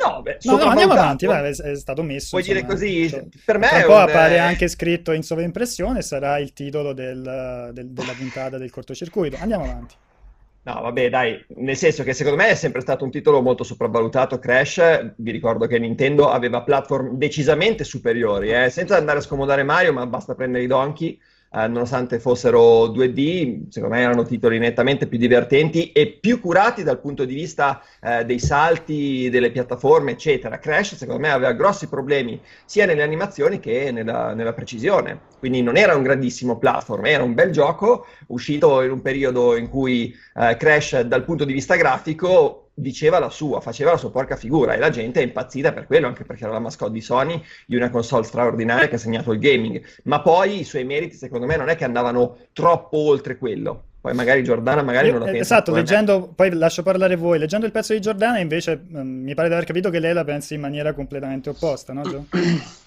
[0.00, 2.28] No, beh, No, no, andiamo avanti, vai, è stato messo.
[2.30, 3.08] Puoi dire insomma, così?
[3.10, 6.92] cioè, Per me tra un po' appare eh, anche scritto in sovraimpressione, sarà il titolo
[6.92, 9.36] del- del- della puntata del cortocircuito.
[9.38, 9.94] Andiamo avanti.
[10.64, 14.38] No, vabbè, dai, nel senso che secondo me è sempre stato un titolo molto sopravvalutato.
[14.38, 19.92] Crash, vi ricordo che Nintendo aveva platform decisamente superiori, eh, senza andare a scomodare Mario,
[19.92, 21.20] ma basta prendere i Donkey,
[21.54, 27.00] eh, nonostante fossero 2D, secondo me erano titoli nettamente più divertenti e più curati dal
[27.00, 30.58] punto di vista eh, dei salti, delle piattaforme, eccetera.
[30.58, 35.20] Crash, secondo me, aveva grossi problemi sia nelle animazioni che nella, nella precisione.
[35.38, 39.68] Quindi non era un grandissimo platform, era un bel gioco uscito in un periodo in
[39.68, 44.36] cui eh, Crash dal punto di vista grafico diceva la sua, faceva la sua porca
[44.36, 47.42] figura e la gente è impazzita per quello, anche perché era la mascotte di Sony
[47.66, 49.82] di una console straordinaria che ha segnato il gaming.
[50.04, 53.84] Ma poi i suoi meriti, secondo me, non è che andavano troppo oltre quello.
[54.00, 55.88] Poi magari Giordana magari Io- non la eh, pensa esatto, come me.
[55.88, 57.38] leggendo, poi lascio parlare voi.
[57.38, 60.24] Leggendo il pezzo di Giordana, invece, mm, mi pare di aver capito che lei la
[60.24, 62.26] pensi in maniera completamente opposta, no, Gio?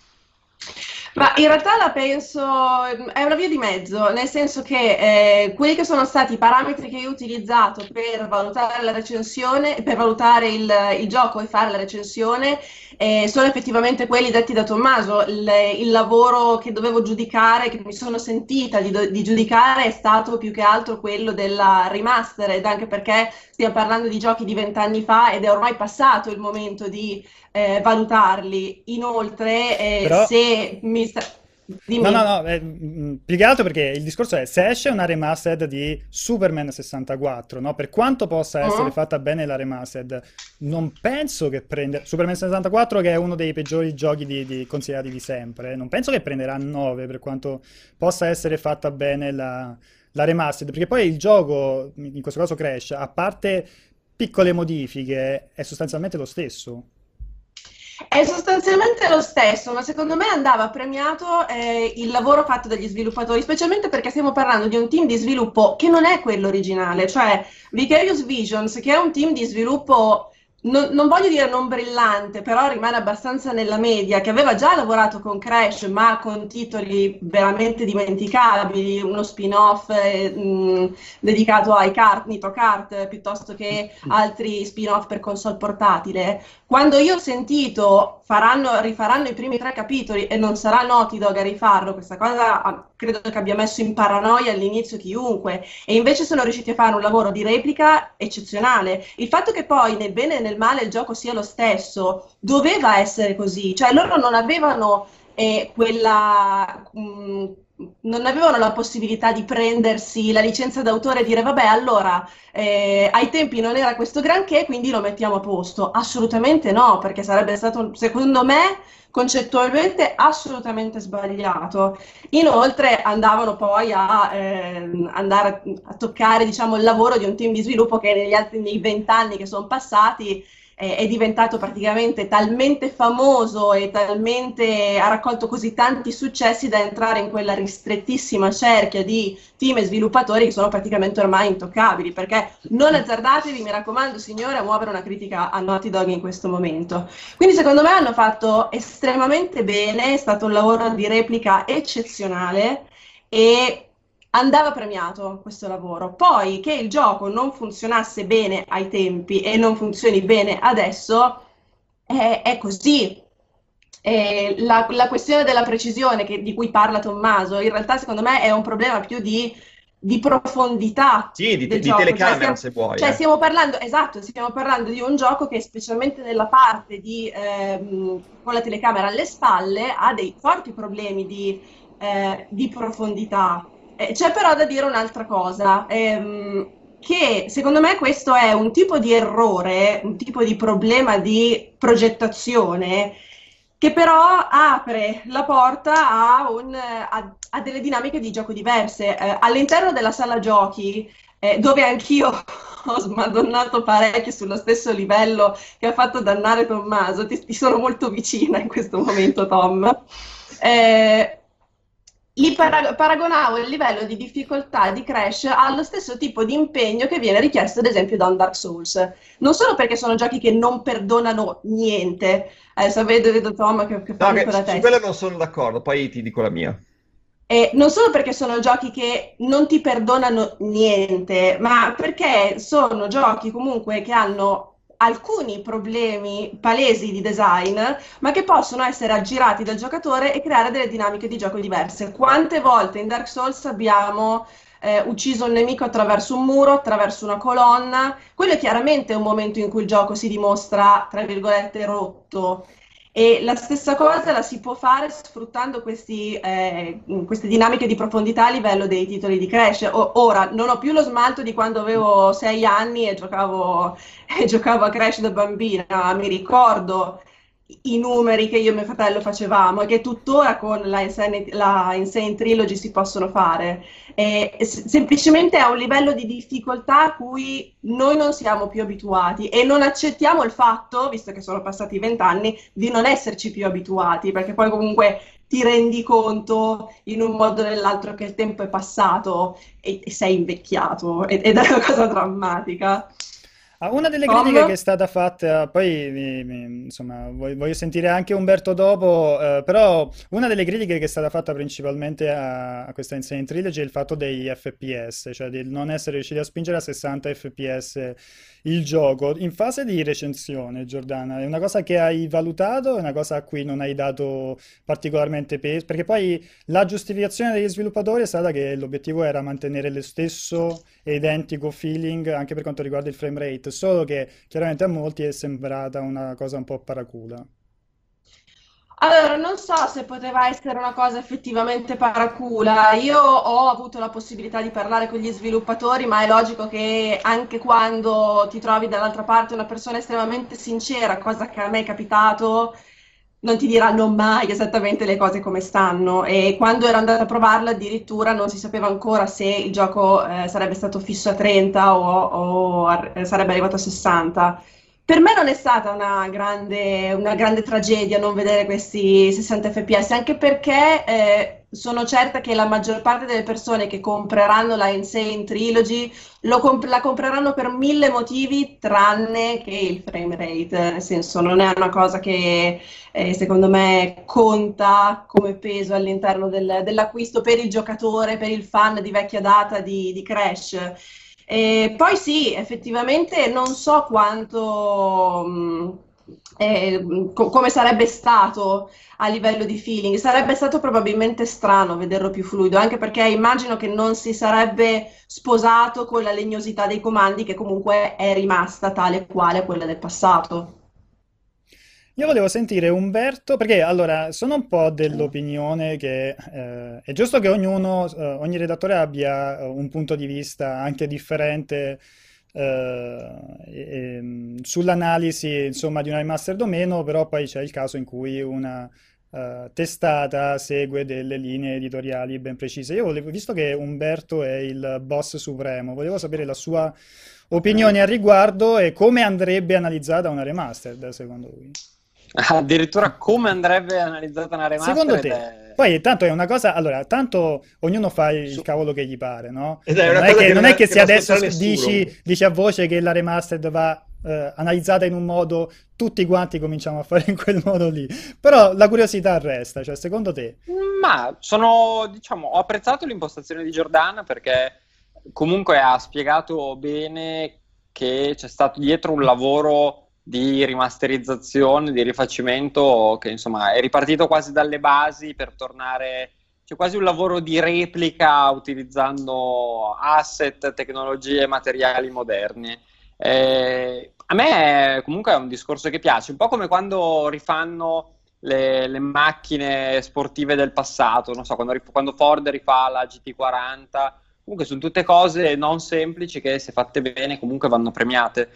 [1.16, 2.42] Ma in realtà la penso,
[2.84, 6.90] è una via di mezzo, nel senso che eh, quelli che sono stati i parametri
[6.90, 11.72] che io ho utilizzato per valutare la recensione, per valutare il, il gioco e fare
[11.72, 12.60] la recensione,
[12.98, 15.22] eh, sono effettivamente quelli detti da Tommaso.
[15.22, 20.38] Il, il lavoro che dovevo giudicare, che mi sono sentita di, di giudicare, è stato
[20.38, 25.32] più che altro quello della remastered, anche perché stiamo parlando di giochi di vent'anni fa
[25.34, 28.84] ed è ormai passato il momento di eh, valutarli.
[28.88, 31.22] Inoltre, eh, Però- se mi sta...
[31.86, 32.04] Dimmi.
[32.04, 35.06] No, no, no, eh, mm, più che altro perché il discorso è se esce una
[35.06, 37.74] remastered di Superman 64, no?
[37.74, 38.92] Per quanto possa essere Mm.
[38.92, 40.22] fatta bene la remastered,
[40.60, 45.10] non penso che prenda Superman 64 che è uno dei peggiori giochi di, di- considerati
[45.10, 47.64] di sempre, non penso che prenderà 9 per quanto
[47.98, 49.76] possa essere fatta bene la,
[50.16, 53.68] la remastered, perché poi il gioco, in questo caso Crash, a parte
[54.16, 56.84] piccole modifiche, è sostanzialmente lo stesso.
[58.08, 63.42] È sostanzialmente lo stesso, ma secondo me andava premiato eh, il lavoro fatto dagli sviluppatori,
[63.42, 67.46] specialmente perché stiamo parlando di un team di sviluppo che non è quello originale, cioè
[67.72, 70.32] Vicarious Visions, che è un team di sviluppo,
[70.66, 75.20] non, non voglio dire non brillante, però rimane abbastanza nella media, che aveva già lavorato
[75.20, 82.52] con Crash, ma con titoli veramente dimenticabili, uno spin-off eh, mh, dedicato ai kart, Nitro
[82.52, 86.44] Kart, piuttosto che altri spin-off per console portatile.
[86.66, 91.38] Quando io ho sentito faranno, rifaranno i primi tre capitoli e non sarà Naughty Dog
[91.38, 96.24] a rifarlo, questa cosa ah, credo che abbia messo in paranoia all'inizio chiunque e invece
[96.26, 99.06] sono riusciti a fare un lavoro di replica eccezionale.
[99.18, 102.98] Il fatto che poi nel bene e nel male il gioco sia lo stesso doveva
[103.00, 106.90] essere così, cioè loro non avevano eh, quella...
[106.92, 107.46] Mh, mm,
[108.02, 113.30] non avevano la possibilità di prendersi la licenza d'autore e dire vabbè allora eh, ai
[113.30, 117.94] tempi non era questo granché quindi lo mettiamo a posto assolutamente no perché sarebbe stato
[117.94, 118.78] secondo me
[119.16, 121.98] concettualmente assolutamente sbagliato.
[122.32, 127.62] Inoltre andavano poi a eh, andare a, toccare diciamo, il lavoro di un team di
[127.62, 130.44] sviluppo che negli altri vent'anni che sono passati
[130.76, 137.20] eh, è diventato praticamente talmente famoso e talmente ha raccolto così tanti successi da entrare
[137.20, 142.12] in quella ristrettissima cerchia di team e sviluppatori che sono praticamente ormai intoccabili.
[142.12, 146.50] Perché non azzardatevi, mi raccomando, signore, a muovere una critica a Naughty Dog in questo
[146.50, 147.10] momento.
[147.38, 152.88] Quindi, secondo me, hanno fatto estremamente bene, è stato un lavoro di replica eccezionale
[153.30, 153.85] e
[154.36, 156.14] andava premiato questo lavoro.
[156.14, 161.42] Poi che il gioco non funzionasse bene ai tempi e non funzioni bene adesso
[162.06, 163.22] è, è così.
[164.02, 168.40] E la, la, questione della precisione che, di cui parla Tommaso, in realtà secondo me
[168.42, 169.52] è un problema più di,
[169.98, 171.32] di profondità.
[171.34, 172.98] Sì, di, di telecamera cioè, stiamo, se vuoi.
[173.00, 173.14] Cioè, eh.
[173.14, 178.54] stiamo parlando, esatto, stiamo parlando di un gioco che specialmente nella parte di, ehm, con
[178.54, 181.60] la telecamera alle spalle ha dei forti problemi di,
[181.98, 186.70] eh, di profondità c'è però da dire un'altra cosa, ehm,
[187.00, 193.14] che secondo me questo è un tipo di errore, un tipo di problema di progettazione
[193.78, 199.18] che però apre la porta a, un, a, a delle dinamiche di gioco diverse.
[199.18, 202.30] Eh, all'interno della sala giochi, eh, dove anch'io
[202.88, 208.10] ho smadonnato parecchio sullo stesso livello che ha fatto dannare Tommaso, ti, ti sono molto
[208.10, 210.04] vicina in questo momento Tom,
[210.62, 211.45] eh,
[212.38, 217.20] li parag- paragonavo il livello di difficoltà di Crash allo stesso tipo di impegno che
[217.20, 218.96] viene richiesto ad esempio da un Dark Souls.
[219.40, 224.16] Non solo perché sono giochi che non perdonano niente, adesso vedo, vedo Tom che, che
[224.16, 224.80] fa no, che, la su testa.
[224.80, 226.78] quello non sono d'accordo, poi ti dico la mia.
[227.48, 233.52] E non solo perché sono giochi che non ti perdonano niente, ma perché sono giochi
[233.52, 237.80] comunque che hanno alcuni problemi palesi di design,
[238.20, 242.12] ma che possono essere aggirati dal giocatore e creare delle dinamiche di gioco diverse.
[242.12, 244.46] Quante volte in Dark Souls abbiamo
[244.80, 248.18] eh, ucciso un nemico attraverso un muro, attraverso una colonna?
[248.34, 252.66] Quello è chiaramente un momento in cui il gioco si dimostra, tra virgolette, rotto.
[253.18, 258.48] E la stessa cosa la si può fare sfruttando questi, eh, queste dinamiche di profondità
[258.48, 259.90] a livello dei titoli di Crash.
[259.90, 263.98] O, ora, non ho più lo smalto di quando avevo sei anni e giocavo,
[264.38, 267.22] e giocavo a Crash da bambina, mi ricordo
[267.84, 271.94] i numeri che io e mio fratello facevamo e che tuttora con la Insane, la
[271.96, 273.84] Insane Trilogy si possono fare.
[274.14, 279.64] E, semplicemente a un livello di difficoltà a cui noi non siamo più abituati e
[279.64, 284.54] non accettiamo il fatto, visto che sono passati vent'anni, di non esserci più abituati, perché
[284.54, 289.60] poi comunque ti rendi conto in un modo o nell'altro che il tempo è passato
[289.80, 293.08] e, e sei invecchiato ed, ed è una cosa drammatica.
[293.80, 296.40] Ah, una delle critiche che è stata fatta, poi
[296.86, 301.54] insomma, voglio, sentire anche Umberto dopo, eh, però una delle critiche che è stata fatta
[301.54, 306.16] principalmente a, a questa Insane Trilogy è il fatto degli FPS, cioè di non essere
[306.16, 308.14] riusciti a spingere a 60 FPS
[308.64, 309.36] il gioco.
[309.38, 313.44] In fase di recensione, Giordana, è una cosa che hai valutato, è una cosa a
[313.44, 318.76] cui non hai dato particolarmente peso, perché poi la giustificazione degli sviluppatori è stata che
[318.76, 324.04] l'obiettivo era mantenere lo stesso identico feeling anche per quanto riguarda il frame rate, solo
[324.04, 327.46] che chiaramente a molti è sembrata una cosa un po' paracula.
[329.00, 332.94] Allora, non so se poteva essere una cosa effettivamente paracula.
[332.94, 337.60] Io ho avuto la possibilità di parlare con gli sviluppatori, ma è logico che anche
[337.60, 342.76] quando ti trovi dall'altra parte una persona estremamente sincera, cosa che a me è capitato,
[343.46, 347.70] non ti diranno mai esattamente le cose come stanno e quando ero andata a provarla
[347.72, 352.22] addirittura non si sapeva ancora se il gioco eh, sarebbe stato fisso a 30 o,
[352.24, 354.64] o a, sarebbe arrivato a 60.
[355.06, 360.12] Per me non è stata una grande, una grande tragedia non vedere questi 60 fps,
[360.12, 365.44] anche perché eh, sono certa che la maggior parte delle persone che compreranno la Insane
[365.44, 366.12] Trilogy
[366.60, 371.72] comp- la compreranno per mille motivi tranne che il frame rate, nel senso non è
[371.76, 372.80] una cosa che
[373.12, 379.02] eh, secondo me conta come peso all'interno del, dell'acquisto per il giocatore, per il fan
[379.02, 380.94] di vecchia data di, di Crash.
[381.48, 385.44] E poi sì, effettivamente non so quanto,
[386.58, 387.04] eh,
[387.34, 390.18] co- come sarebbe stato a livello di feeling.
[390.18, 396.06] Sarebbe stato probabilmente strano vederlo più fluido, anche perché immagino che non si sarebbe sposato
[396.06, 400.84] con la legnosità dei comandi, che comunque è rimasta tale quale quella del passato.
[402.18, 407.50] Io volevo sentire Umberto, perché allora sono un po' dell'opinione che eh, è giusto che
[407.50, 412.00] ognuno, eh, ogni redattore abbia eh, un punto di vista anche differente
[412.56, 413.32] eh,
[413.66, 418.06] e- e, sull'analisi insomma di una remastered o meno, però poi c'è il caso in
[418.06, 418.90] cui una
[419.32, 422.94] eh, testata segue delle linee editoriali ben precise.
[422.94, 426.94] Io volevo, visto che Umberto è il boss supremo, volevo sapere la sua
[427.50, 431.72] opinione al riguardo e come andrebbe analizzata una remastered, secondo lui.
[432.36, 435.30] Addirittura come andrebbe analizzata una Secondo remastered te?
[435.30, 435.74] è...
[435.76, 439.52] Poi tanto è una cosa, allora, tanto ognuno fa il Su- cavolo che gli pare,
[439.52, 439.82] no?
[439.84, 442.88] È Non è che, non non è che che se adesso dici, dici a voce
[442.88, 447.36] che la remastered va eh, analizzata in un modo, tutti quanti cominciamo a fare in
[447.36, 448.08] quel modo lì.
[448.40, 450.58] Però la curiosità resta, cioè secondo te?
[451.02, 454.80] Ma sono, diciamo, ho apprezzato l'impostazione di Giordana perché
[455.34, 457.60] comunque ha spiegato bene
[457.92, 464.52] che c'è stato dietro un lavoro di rimasterizzazione, di rifacimento che insomma è ripartito quasi
[464.52, 466.32] dalle basi per tornare,
[466.66, 472.76] c'è quasi un lavoro di replica utilizzando asset, tecnologie, materiali moderni.
[473.18, 478.88] Eh, a me comunque è un discorso che piace, un po' come quando rifanno le,
[478.88, 484.14] le macchine sportive del passato, non so, quando, quando Ford rifà la GT40,
[484.44, 488.50] comunque sono tutte cose non semplici che se fatte bene comunque vanno premiate.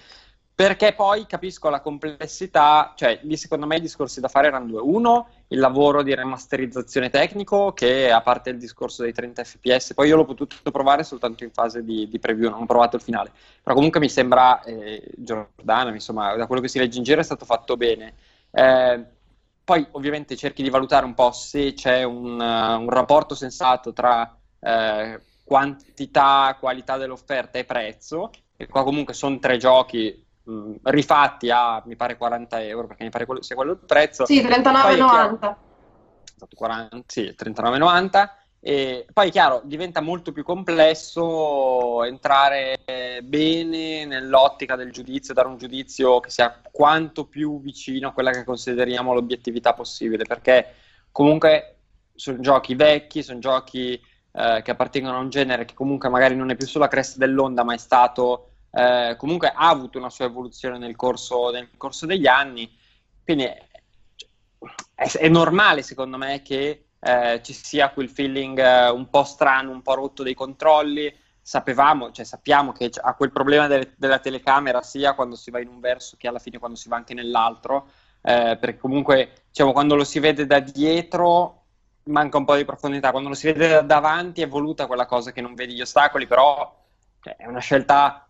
[0.60, 4.82] Perché poi capisco la complessità, cioè lì secondo me i discorsi da fare erano due.
[4.82, 10.10] Uno, il lavoro di remasterizzazione tecnico, che a parte il discorso dei 30 fps, poi
[10.10, 13.32] io l'ho potuto provare soltanto in fase di, di preview, non ho provato il finale.
[13.64, 17.24] Però comunque mi sembra, eh, Giordana, insomma, da quello che si legge in giro è
[17.24, 18.16] stato fatto bene.
[18.52, 19.06] Eh,
[19.64, 24.38] poi ovviamente cerchi di valutare un po' se c'è un, uh, un rapporto sensato tra
[24.60, 28.32] eh, quantità, qualità dell'offerta e prezzo.
[28.58, 33.10] E qua comunque sono tre giochi mh, rifatti a mi pare 40 euro perché mi
[33.10, 34.26] pare quello, sia quello il prezzo.
[34.26, 35.58] Sì, Poi è chiaro- 39,90.
[36.36, 38.34] Esatto, 40, sì, 39,90.
[38.62, 42.80] E poi chiaro, diventa molto più complesso entrare
[43.24, 48.44] bene nell'ottica del giudizio, dare un giudizio che sia quanto più vicino a quella che
[48.44, 50.76] consideriamo l'obiettività possibile, perché
[51.12, 51.76] comunque
[52.16, 56.50] sono giochi vecchi, sono giochi eh, che appartengono a un genere che comunque magari non
[56.50, 60.78] è più sulla cresta dell'onda, ma è stato eh, comunque ha avuto una sua evoluzione
[60.78, 62.70] nel corso, nel corso degli anni.
[63.24, 63.68] Quindi è,
[64.96, 69.72] è- è normale, secondo me, che eh, ci sia quel feeling eh, un po' strano,
[69.72, 71.14] un po' rotto dei controlli.
[71.42, 75.68] Sapevamo, cioè sappiamo che ha quel problema delle- della telecamera sia quando si va in
[75.68, 77.88] un verso che alla fine quando si va anche nell'altro,
[78.22, 81.56] eh, perché comunque diciamo, quando lo si vede da dietro
[82.04, 85.32] manca un po' di profondità, quando lo si vede da davanti è voluta quella cosa
[85.32, 86.76] che non vedi gli ostacoli, però
[87.22, 88.28] cioè, è una scelta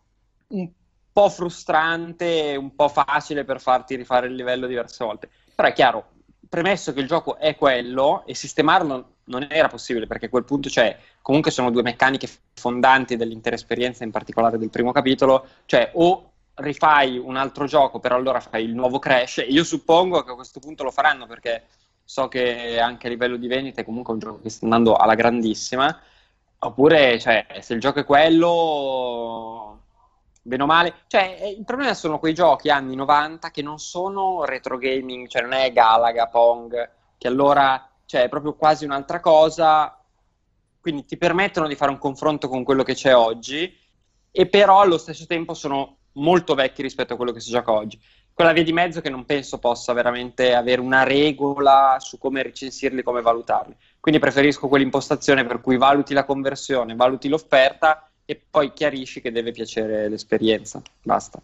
[0.50, 0.70] un
[1.12, 5.30] po' frustrante, un po' facile per farti rifare il livello diverse volte.
[5.56, 6.12] Però è chiaro,
[6.48, 10.70] premesso che il gioco è quello e sistemarlo non era possibile perché a quel punto,
[10.70, 16.32] cioè, comunque sono due meccaniche fondanti dell'intera esperienza, in particolare del primo capitolo, cioè o
[16.56, 19.40] rifai un altro gioco, però allora fai il nuovo Crash.
[19.40, 21.68] E io suppongo che a questo punto lo faranno perché
[22.04, 25.16] so che anche a livello di vendita è comunque un gioco che sta andando alla
[25.16, 25.96] grandissima.
[26.62, 29.79] Oppure, cioè, se il gioco è quello,
[30.42, 34.46] bene o male, cioè, eh, il problema sono quei giochi anni 90 che non sono
[34.46, 40.02] retro gaming, cioè non è Galaga, Pong, che allora, cioè, è proprio quasi un'altra cosa,
[40.80, 43.78] quindi ti permettono di fare un confronto con quello che c'è oggi,
[44.32, 48.00] e però allo stesso tempo sono molto vecchi rispetto a quello che si gioca oggi.
[48.34, 53.04] Quella via di mezzo che non penso possa veramente avere una regola su come recensirli,
[53.04, 53.76] come valutarli.
[54.00, 59.52] Quindi preferisco quell'impostazione per cui valuti la conversione, valuti l'offerta e poi chiarisci che deve
[59.52, 60.80] piacere l'esperienza.
[61.02, 61.42] Basta.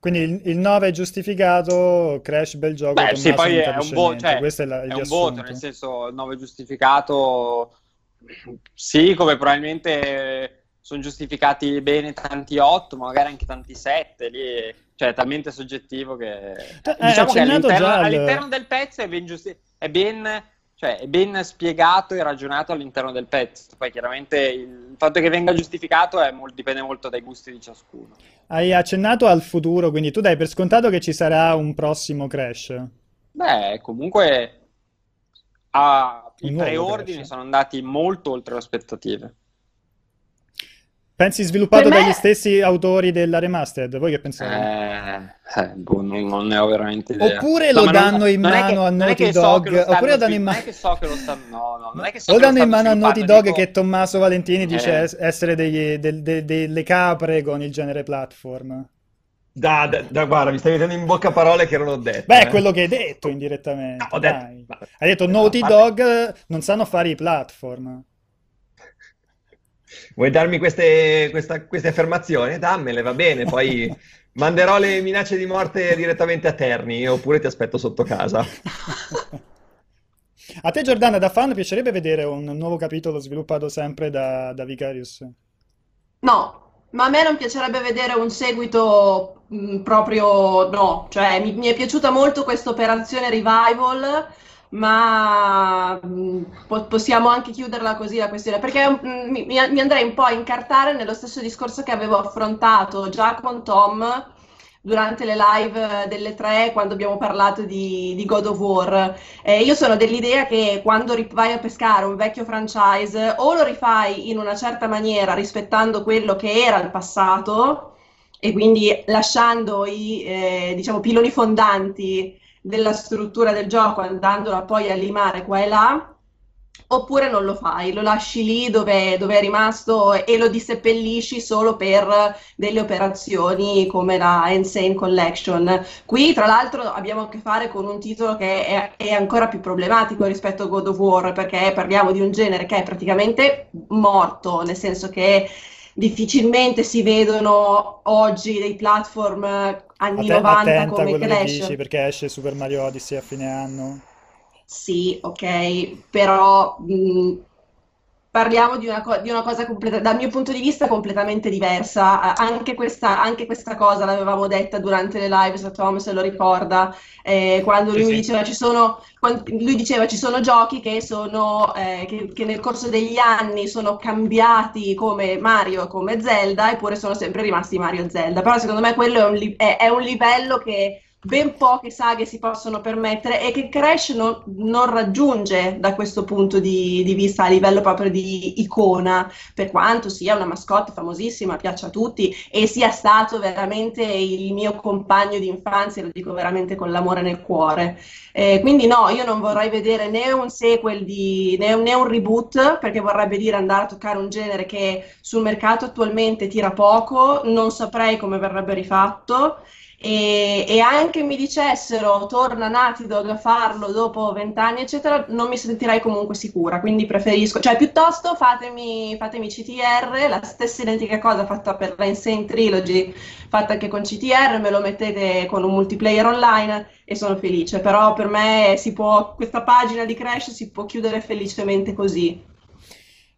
[0.00, 4.16] Quindi il, il 9 è giustificato, Crash bel gioco, Beh, sì, poi è un, vo-
[4.16, 7.78] cioè, questo è la- è un voto, nel senso il 9 giustificato,
[8.74, 15.10] sì, come probabilmente sono giustificati bene tanti 8, ma magari anche tanti 7, lì, cioè
[15.10, 16.50] è talmente soggettivo che...
[16.50, 20.42] Eh, hai diciamo che all'interno, già al- all'interno del pezzo è ben, giusti- è ben
[20.84, 23.68] cioè, è ben spiegato e ragionato all'interno del pezzo.
[23.78, 28.14] Poi chiaramente il fatto che venga giustificato è mol- dipende molto dai gusti di ciascuno.
[28.48, 32.82] Hai accennato al futuro, quindi tu dai per scontato che ci sarà un prossimo Crash.
[33.30, 34.68] Beh, comunque
[35.70, 37.28] ah, Un i preordini Crash.
[37.28, 39.34] sono andati molto oltre le aspettative.
[41.16, 43.98] Pensi sviluppato me- dagli stessi autori della remastered?
[43.98, 45.36] Voi che pensate?
[45.56, 47.36] Eh, eh, boh, non, non ne ho veramente idea.
[47.36, 50.10] Oppure No, lo non- danno in non mano che- a non Naughty so Dog, oppure
[50.10, 51.40] lo danno in Non mano- è che so che lo stanno...
[51.50, 53.70] No, no, non è che so lo danno in mano a Naughty Dog dico- che
[53.70, 55.02] Tommaso Valentini dice Eh.
[55.02, 58.84] es- essere degli- del- de- delle capre con il genere platform.
[59.52, 62.24] Da, da- da- guarda, mi stai mettendo in bocca parole che non ho detto.
[62.26, 62.48] Beh, eh.
[62.48, 63.98] quello che hai detto indirettamente.
[64.10, 64.64] No, ho detto- dai.
[64.66, 68.02] ma- Hai detto ma- Naughty ma- Dog eh, non sanno fare i platform.
[70.14, 72.58] Vuoi darmi queste, questa- queste affermazioni?
[72.58, 73.92] Dammele, va bene, poi
[74.32, 78.44] manderò le minacce di morte direttamente a Terni, oppure ti aspetto sotto casa.
[80.62, 85.24] A te, Giordana, da fan piacerebbe vedere un nuovo capitolo sviluppato sempre da, da Vicarious?
[86.20, 86.36] No,
[86.90, 91.74] ma a me non piacerebbe vedere un seguito mh, proprio no, cioè mi, mi è
[91.74, 94.26] piaciuta molto questa operazione revival,
[94.70, 100.14] ma mh, po- possiamo anche chiuderla così la questione, perché mh, mi, mi andrei un
[100.14, 104.32] po' a incartare nello stesso discorso che avevo affrontato già con Tom
[104.80, 109.18] durante le live delle tre quando abbiamo parlato di, di God of War.
[109.42, 114.28] Eh, io sono dell'idea che quando vai a pescare un vecchio franchise o lo rifai
[114.30, 117.92] in una certa maniera rispettando quello che era il passato
[118.38, 124.94] e quindi lasciando i eh, diciamo, piloni fondanti della struttura del gioco andandola poi a
[124.94, 126.08] limare qua e là.
[126.86, 131.76] Oppure non lo fai, lo lasci lì dove, dove è rimasto e lo disseppellisci solo
[131.76, 135.84] per delle operazioni come la Insane Collection.
[136.04, 139.60] Qui, tra l'altro, abbiamo a che fare con un titolo che è, è ancora più
[139.60, 144.62] problematico rispetto a God of War, perché parliamo di un genere che è praticamente morto,
[144.62, 145.48] nel senso che
[145.94, 151.36] difficilmente si vedono oggi dei platform anni Atten- 90 attenta a come quello che Crash.
[151.38, 154.00] dici perché esce Super Mario Odyssey a fine anno.
[154.66, 157.38] Sì, ok, però mh,
[158.34, 162.34] parliamo di una, co- di una cosa completa- dal mio punto di vista completamente diversa.
[162.34, 166.92] Anche questa, anche questa cosa l'avevamo detta durante le live, se Tom se lo ricorda,
[167.22, 171.72] eh, quando lui Sì, diceva ci sono, quan- lui diceva ci sono giochi che, sono,
[171.74, 177.14] eh, che, che nel corso degli anni sono cambiati come Mario, come Zelda, eppure sono
[177.14, 178.42] sempre rimasti Mario e Zelda.
[178.42, 182.26] Però secondo me quello è un, li- è- è un livello che ben poche saghe
[182.26, 187.44] si possono permettere e che Crash non, non raggiunge da questo punto di, di vista
[187.44, 192.66] a livello proprio di icona, per quanto sia una mascotte famosissima, piaccia a tutti e
[192.66, 197.98] sia stato veramente il mio compagno di infanzia, lo dico veramente con l'amore nel cuore.
[198.32, 202.78] Eh, quindi no, io non vorrei vedere né un sequel di, né, né un reboot,
[202.80, 207.70] perché vorrebbe dire andare a toccare un genere che sul mercato attualmente tira poco, non
[207.70, 209.58] saprei come verrebbe rifatto.
[210.06, 215.56] E, e anche mi dicessero torna Naughty Dog a farlo dopo vent'anni, eccetera, non mi
[215.56, 216.80] sentirei comunque sicura.
[216.80, 222.44] Quindi preferisco, cioè, piuttosto fatemi, fatemi CTR, la stessa identica cosa fatta per la Insane
[222.44, 223.14] Trilogy,
[223.48, 227.80] fatta anche con CTR, me lo mettete con un multiplayer online e sono felice.
[227.80, 232.52] Però per me si può, questa pagina di Crash si può chiudere felicemente così.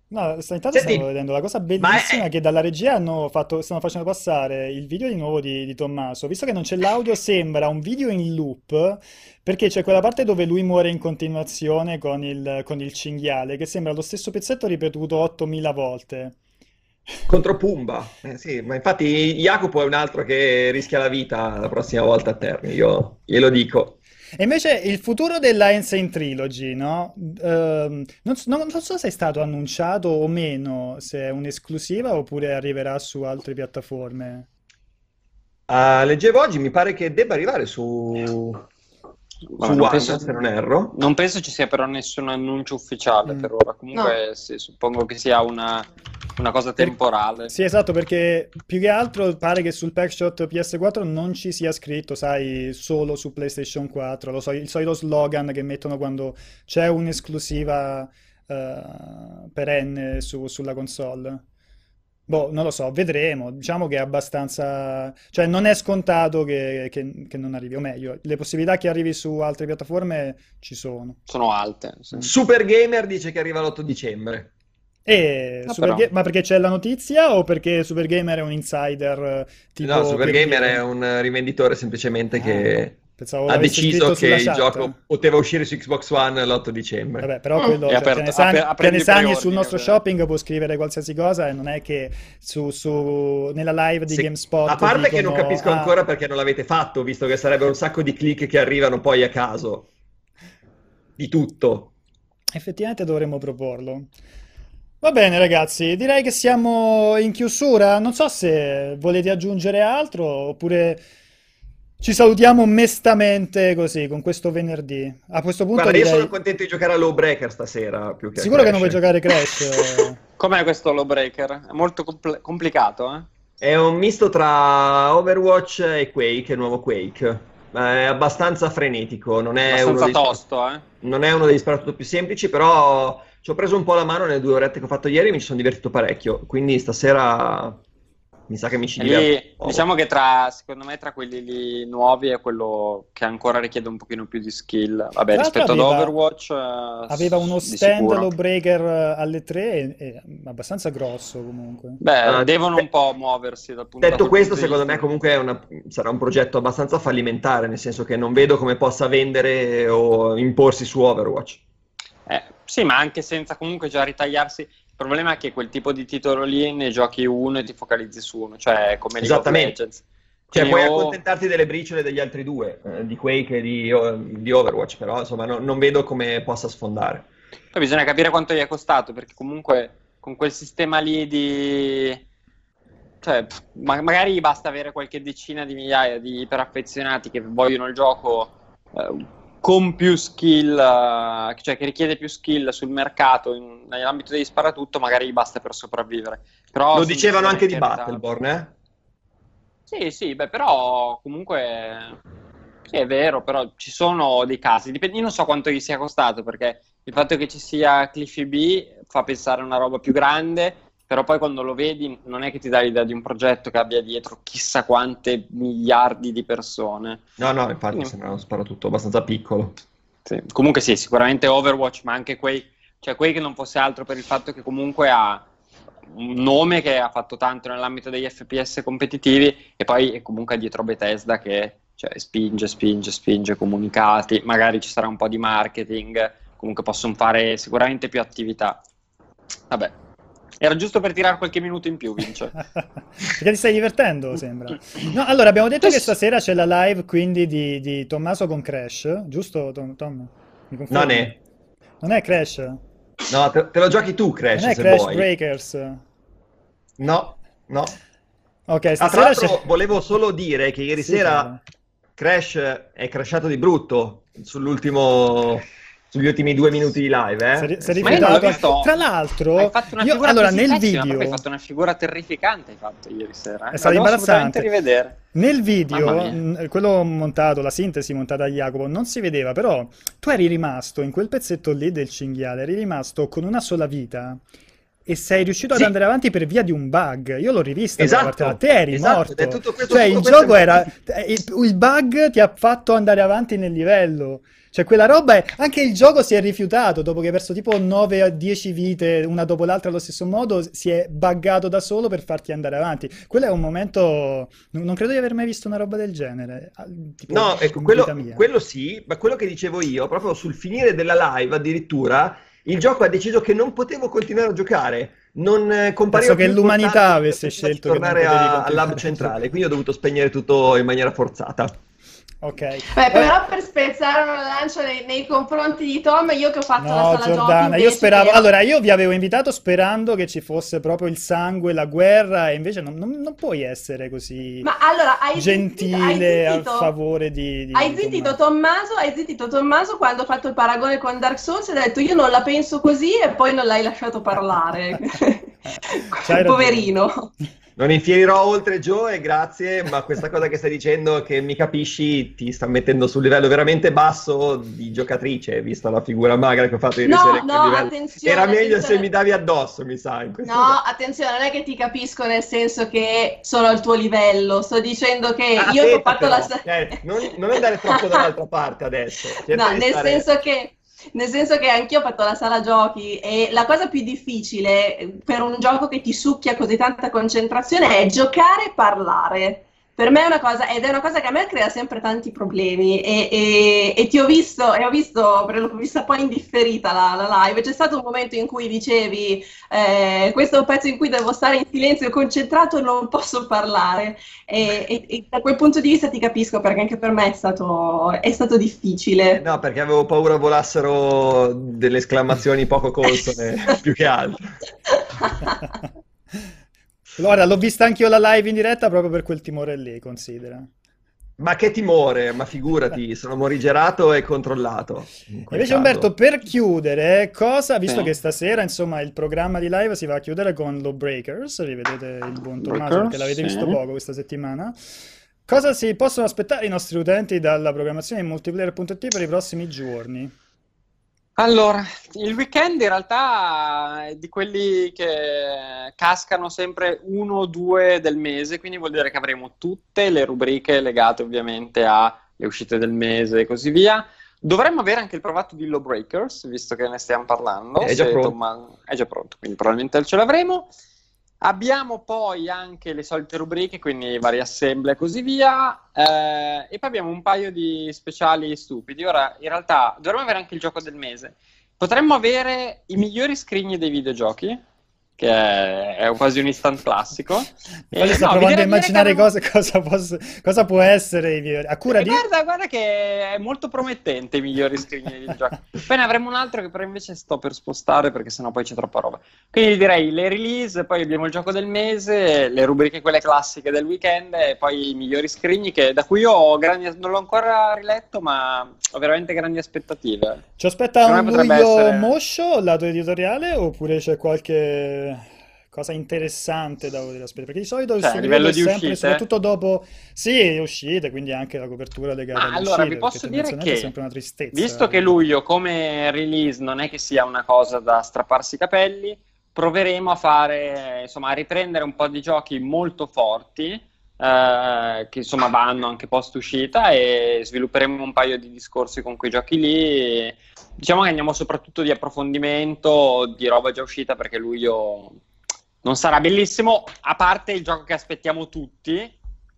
[0.09, 3.61] No, intanto Senti, stavo vedendo la cosa ma è- bellissima che dalla regia hanno fatto,
[3.61, 6.29] stanno facendo passare il video di nuovo di, di Tommaso.
[6.29, 8.99] Visto che non c'è l'audio, sembra un video in loop
[9.43, 13.67] perché c'è quella parte dove lui muore in continuazione con il, con il cinghiale, che
[13.67, 16.35] sembra lo stesso pezzetto ripetuto 8000 volte.
[17.27, 18.19] Contro Pumba.
[18.23, 22.31] Eh, sì, ma infatti Jacopo è un altro che rischia la vita la prossima volta
[22.31, 23.99] a Terni, io glielo dico.
[24.37, 27.15] E invece il futuro della Insane Trilogy, no?
[27.43, 32.15] Ehm, non, so- non- non so se è stato annunciato o meno, se è un'esclusiva
[32.17, 34.49] oppure arriverà su altre piattaforme.
[35.69, 38.53] Ah, leggevo oggi, mi pare che debba arrivare su,
[39.39, 40.95] Vabbè, su non penso, se non erro.
[40.97, 43.39] non penso ci sia però nessun annuncio ufficiale Mm.
[43.41, 43.73] per ora.
[43.75, 45.85] Comunque, sì, suppongo che sia una,
[46.39, 47.49] una cosa Per- temporale.
[47.49, 52.15] Sì, esatto, perché più che altro pare che sul packshot PS4 non ci sia scritto,
[52.15, 58.09] sai, solo su PlayStation 4, lo so, il solito slogan che mettono quando c'è un'esclusiva
[58.47, 58.83] eh,
[59.53, 61.45] perenne su- sulla console.
[62.29, 63.53] Boh, non lo so, vedremo.
[63.53, 65.15] Diciamo che è abbastanza...
[65.31, 69.13] cioè non è scontato che, che- che non arrivi, o meglio, le possibilità che arrivi
[69.13, 71.19] su altre piattaforme ci sono.
[71.25, 71.95] Sono alte.
[72.01, 72.17] sì.
[72.21, 74.55] Super Gamer dice che arriva l'8 dicembre.
[75.09, 79.19] E Ah, Super ma perché c'è la notizia o perché Super Gamer è un insider
[79.23, 80.75] eh, tipo No, Super Pier Gamer Piero?
[80.75, 84.57] è un rivenditore semplicemente che Ah, pensavo ha l'avesse deciso che il chat.
[84.57, 87.21] gioco poteva uscire su Xbox One l'8 dicembre.
[87.21, 87.65] Vabbè, però Mm.
[87.65, 91.53] quello, È cioè, aperto- Pianesani, aper- Pianesani sul nostro shopping può scrivere qualsiasi cosa e
[91.53, 95.49] non è che su, su- nella live di Se- GameSpot a parte che non dicono,
[95.49, 98.59] capisco "Ah, ancora perché non l'avete fatto, visto che sarebbero un sacco di click che
[98.59, 99.91] arrivano poi a caso.
[101.15, 101.93] Di tutto.
[102.53, 104.07] Effettivamente dovremmo proporlo.
[105.07, 108.01] Va bene ragazzi, direi che siamo in chiusura.
[108.01, 111.01] Non so se volete aggiungere altro oppure
[112.01, 115.09] ci salutiamo mestamente così con questo venerdì.
[115.31, 116.19] A questo punto Guarda, io direi...
[116.19, 119.21] sono contento di giocare a Lawbreaker stasera più che a Sicuro che non vuoi giocare
[119.23, 120.17] Crash?
[120.35, 121.67] Com'è questo Lawbreaker?
[121.71, 123.23] È molto compl- complicato, eh?
[123.65, 127.41] È un misto tra Overwatch e Quake, il nuovo Quake.
[127.71, 130.81] È abbastanza frenetico, non è, uno Abbastanza dei, tosto, eh?
[131.01, 134.25] non è uno degli sparatutto più semplici, però ci ho preso un po' la mano
[134.27, 136.41] nelle due orette che ho fatto ieri e mi ci sono divertito parecchio.
[136.49, 137.79] Quindi stasera
[138.49, 139.25] mi sa che mi ci diverto.
[139.25, 143.87] lì, diciamo che tra, secondo me, tra quelli lì nuovi è quello che ancora richiede
[143.89, 144.97] un pochino più di skill.
[144.97, 148.11] Vabbè, Tra l'altro rispetto ad aveva- Overwatch, eh, Aveva uno stand.
[148.11, 148.81] Lawbreaker
[149.17, 151.95] alle 3 e, e abbastanza grosso comunque.
[152.01, 155.01] Beh, Ah, devono de- un po' muoversi dal punto Detto questo, secondo me vista.
[155.01, 159.07] comunque è una- sarà un progetto abbastanza fallimentare, nel senso che non vedo come possa
[159.07, 161.63] vendere o imporsi su Overwatch.
[162.29, 164.63] Eh, sì, ma anche senza comunque già ritagliarsi.
[164.63, 168.21] Il problema è che quel tipo di titolo lì ne giochi uno e ti focalizzi
[168.21, 169.83] su uno, cioè come League of Esattamente.
[169.83, 170.05] Legends.
[170.49, 173.93] Cioè, puoi o- accontentarti delle briciole degli altri due, eh, di Quake e di,
[174.41, 177.25] di Overwatch, però insomma no- non vedo come possa sfondare.
[177.71, 182.27] Poi bisogna capire quanto gli è costato, perché comunque con quel sistema lì di...
[183.21, 187.95] Cioè, pff, ma- magari basta avere qualche decina di migliaia di iperaffezionati che vogliono il
[187.95, 188.51] gioco
[188.93, 189.27] eh,
[189.67, 195.01] con più skill, eh, cioè che richiede più skill sul mercato in- nell'ambito degli sparatutto,
[195.01, 196.43] magari gli basta per sopravvivere.
[196.71, 197.75] Però Lo dicevano anche di.
[197.77, 198.75] Battleborn, eh?
[199.83, 202.21] Sì, sì, beh, però comunque
[202.83, 204.93] sì, è vero, però ci sono dei casi.
[204.93, 208.45] Dipende, io non so quanto gli sia costato, perché il fatto che ci sia Cliffy
[208.47, 212.51] B fa pensare a una roba più grande, però poi quando lo vedi non è
[212.51, 217.21] che ti dà l'idea di un progetto che abbia dietro chissà quante miliardi di persone.
[217.37, 218.03] No, no, infatti Mm.
[218.03, 219.73] sembra uno sparatutto abbastanza piccolo.
[220.23, 222.65] Sì, Comunque sì, sicuramente Overwatch, ma anche quei,
[222.99, 225.41] cioè quei che non fosse altro per il fatto che comunque ha
[226.15, 230.83] un nome che ha fatto tanto nell'ambito degli FPS competitivi e poi è comunque dietro
[230.83, 236.83] Bethesda che cioè, spinge, spinge, spinge comunicati, magari ci sarà un po' di marketing, comunque
[236.83, 238.81] possono fare sicuramente più attività.
[239.69, 239.93] Vabbè,
[240.59, 242.51] era giusto per tirare qualche minuto in più, Vince.
[242.53, 244.77] Perché ti stai divertendo, sembra.
[245.13, 249.25] No, allora abbiamo detto che stasera c'è la live quindi di, di Tommaso con Crash,
[249.27, 249.95] giusto Tom?
[249.97, 250.27] Tom?
[250.89, 251.39] Non è.
[252.01, 252.59] Non è Crash?
[253.33, 255.15] No, te, te lo giochi tu, Crash, Non è se Crash vuoi.
[255.15, 255.75] Breakers?
[256.97, 257.37] No,
[257.67, 257.85] no.
[258.69, 259.67] Ok, Ah, tra stasera l'altro c'è...
[259.67, 261.63] volevo solo dire che ieri Sì, sera.
[262.15, 262.57] Crash
[262.95, 265.61] è crashato di brutto sull'ultimo
[266.17, 267.81] sugli ultimi due minuti di live, eh?
[267.81, 268.81] Si è Ma io visto.
[268.83, 272.71] Tra l'altro, Hai fatto una io- figura allora nel video, Hai fatto una figura terrificante,
[272.73, 273.71] hai fatto ieri sera.
[273.71, 273.75] eh.
[273.75, 274.61] È stato imbarazzante.
[274.61, 275.17] rivedere.
[275.33, 279.87] Nel video, quello montato, la sintesi montata da Jacopo, non si vedeva, però
[280.19, 284.37] tu eri rimasto in quel pezzetto lì del cinghiale, eri rimasto con una sola vita
[285.09, 285.85] e sei riuscito ad Sì.
[285.87, 287.39] andare avanti per via di un bug.
[287.39, 289.47] Io l'ho rivista Esatto, partita, te eri esatto, morto.
[289.47, 290.85] tutto questo- Cioè, tutto il gioco è- era...
[291.29, 294.41] Il, il bug ti ha fatto andare avanti nel livello.
[294.69, 295.45] Cioè, quella roba è...
[295.59, 299.25] Anche il gioco si è rifiutato dopo che hai perso tipo 9 a 10 vite,
[299.27, 303.09] una dopo l'altra allo stesso modo, si è buggato da solo per farti andare avanti.
[303.29, 304.49] Quello è un momento...
[304.73, 306.73] Non credo di aver mai visto una roba del genere.
[307.17, 308.05] tipo, No, ecco, quello,
[308.35, 312.37] quello sì, ma quello che dicevo io, proprio sul finire della live addirittura,
[312.69, 316.55] il gioco ha deciso che non potevo continuare a giocare, non eh, compariva Penso che
[316.59, 318.75] l'umanità avesse scelto non tornare a- al continuare.
[318.75, 321.67] lab centrale, quindi ho dovuto spegnere tutto in maniera forzata.
[322.39, 322.59] Ok.
[322.61, 326.63] Beh, Eh, però per spezzare una lancia nei, nei confronti di Tom, io che ho
[326.63, 328.31] fatto la No, sala giochi Giordana, io speravo.
[328.31, 332.51] che Allora, io vi avevo invitato sperando che ci fosse proprio il sangue, la guerra,
[332.51, 336.51] e invece non, non- non puoi essere così Ma allora, hai gentile zittito- hai a
[336.53, 338.37] zittito- favore di, di Hai zittito Tommaso.
[338.37, 342.01] Tommaso, hai zittito Tommaso quando ha fatto il paragone con Dark Souls e ha detto
[342.01, 344.99] io non la penso così e poi non l'hai lasciato parlare.
[346.45, 347.33] Poverino.
[347.79, 352.51] Non infierirò oltre Joe, grazie, ma questa cosa che stai dicendo che mi capisci ti
[352.51, 357.01] sta mettendo sul livello veramente basso di giocatrice, vista la figura magra che ho fatto
[357.01, 357.41] ieri No, sera.
[357.43, 359.01] no, livello- attenzione, Era meglio se attenzione.
[359.01, 360.23] mi davi addosso, mi sa.
[360.23, 360.83] No, caso.
[360.87, 365.35] attenzione, non è che ti capisco nel senso che sono al tuo livello, sto dicendo
[365.35, 366.47] che Ah, io ho aspetta fatto la...
[366.63, 369.29] però, eh, non, non andare troppo dall'altra parte adesso.
[369.45, 370.76] cerca No, nel stare- senso che
[371.13, 375.09] nel senso che anch'io ho fatto la sala giochi e la cosa più difficile eh,
[375.25, 379.66] per un gioco che ti succhia così tanta concentrazione è giocare e parlare.
[379.97, 382.31] Per me è una cosa, ed è una cosa che a me crea sempre tanti
[382.31, 387.15] problemi e, e, e ti ho visto, e ho visto, l'ho vista poi indifferita la,
[387.15, 390.99] la live, c'è stato un momento in cui dicevi eh, questo è un pezzo in
[390.99, 395.81] cui devo stare in silenzio concentrato, non posso parlare e, e, e, da quel punto
[395.81, 399.41] di vista ti capisco perché anche per me è stato, è stato difficile.
[399.41, 404.45] No, perché avevo paura volassero delle esclamazioni poco consone, più che altro.
[407.17, 410.63] Guarda, l'ho vista anche io la live in diretta proprio per quel timore lì, considera.
[411.39, 415.07] Ma che timore, ma figurati, sono morigerato e controllato.
[415.27, 415.77] Invece caso.
[415.77, 418.05] Umberto, per chiudere, cosa, visto sì.
[418.05, 422.41] che stasera insomma il programma di live si va a chiudere con Lawbreakers, rivedete il
[422.41, 423.43] buon Tommaso perché l'avete sì.
[423.43, 424.75] visto poco questa settimana,
[425.45, 430.45] cosa si possono aspettare i nostri utenti dalla programmazione di multiplayer.it per i prossimi giorni?
[431.39, 431.85] Allora,
[432.15, 438.59] il weekend in realtà è di quelli che cascano sempre uno o due del mese,
[438.59, 443.47] quindi vuol dire che avremo tutte le rubriche legate ovviamente alle uscite del mese e
[443.47, 444.07] così via.
[444.41, 447.81] Dovremmo avere anche il provato di Lawbreakers, visto che ne stiamo parlando.
[447.81, 448.29] È già, pronto.
[448.29, 448.69] Tomma...
[448.87, 450.69] è già pronto, quindi probabilmente ce l'avremo.
[451.39, 456.89] Abbiamo poi anche le solite rubriche, quindi vari assemble e così via, eh, e poi
[456.89, 459.05] abbiamo un paio di speciali stupidi.
[459.05, 461.37] Ora, in realtà, dovremmo avere anche il gioco del mese.
[461.77, 464.59] Potremmo avere i migliori screen dei videogiochi,
[465.17, 467.43] che è, è quasi un instant classico.
[467.89, 469.21] e, sto no, provando a immaginare che...
[469.21, 471.67] cosa, cosa, posso, cosa, può essere i migliori.
[471.67, 472.11] A cura eh, di...
[472.11, 475.59] Guarda, guarda che è molto promettente i migliori screen di giochi.
[475.87, 478.75] Poi ne avremo un altro che però invece sto per spostare perché sennò poi c'è
[478.75, 479.19] troppa roba.
[479.51, 483.87] Quindi direi le release, poi abbiamo il gioco del mese, le rubriche quelle classiche del
[483.87, 487.73] weekend e poi i migliori screen che, da cui io ho grandi, non l'ho ancora
[487.73, 490.43] riletto ma ho veramente grandi aspettative.
[490.57, 491.97] Ci aspetta un luglio essere...
[491.97, 495.06] moscio lato editoriale oppure c'è qualche
[495.77, 498.97] cosa interessante da poter aspettare perché di solito cioè, il livello di sempre, uscite?
[498.97, 503.57] soprattutto dopo sì uscite quindi anche la copertura legata ah, allora uscite, vi posso dire
[503.59, 507.45] che è sempre una tristezza visto che luglio come release non è che sia una
[507.45, 509.19] cosa da strapparsi i capelli
[509.53, 515.49] proveremo a fare insomma a riprendere un po' di giochi molto forti eh, che insomma
[515.49, 520.35] vanno anche post uscita e svilupperemo un paio di discorsi con quei giochi lì
[520.75, 525.13] diciamo che andiamo soprattutto di approfondimento di roba già uscita perché luglio
[525.87, 529.09] non sarà bellissimo, a parte il gioco che aspettiamo tutti,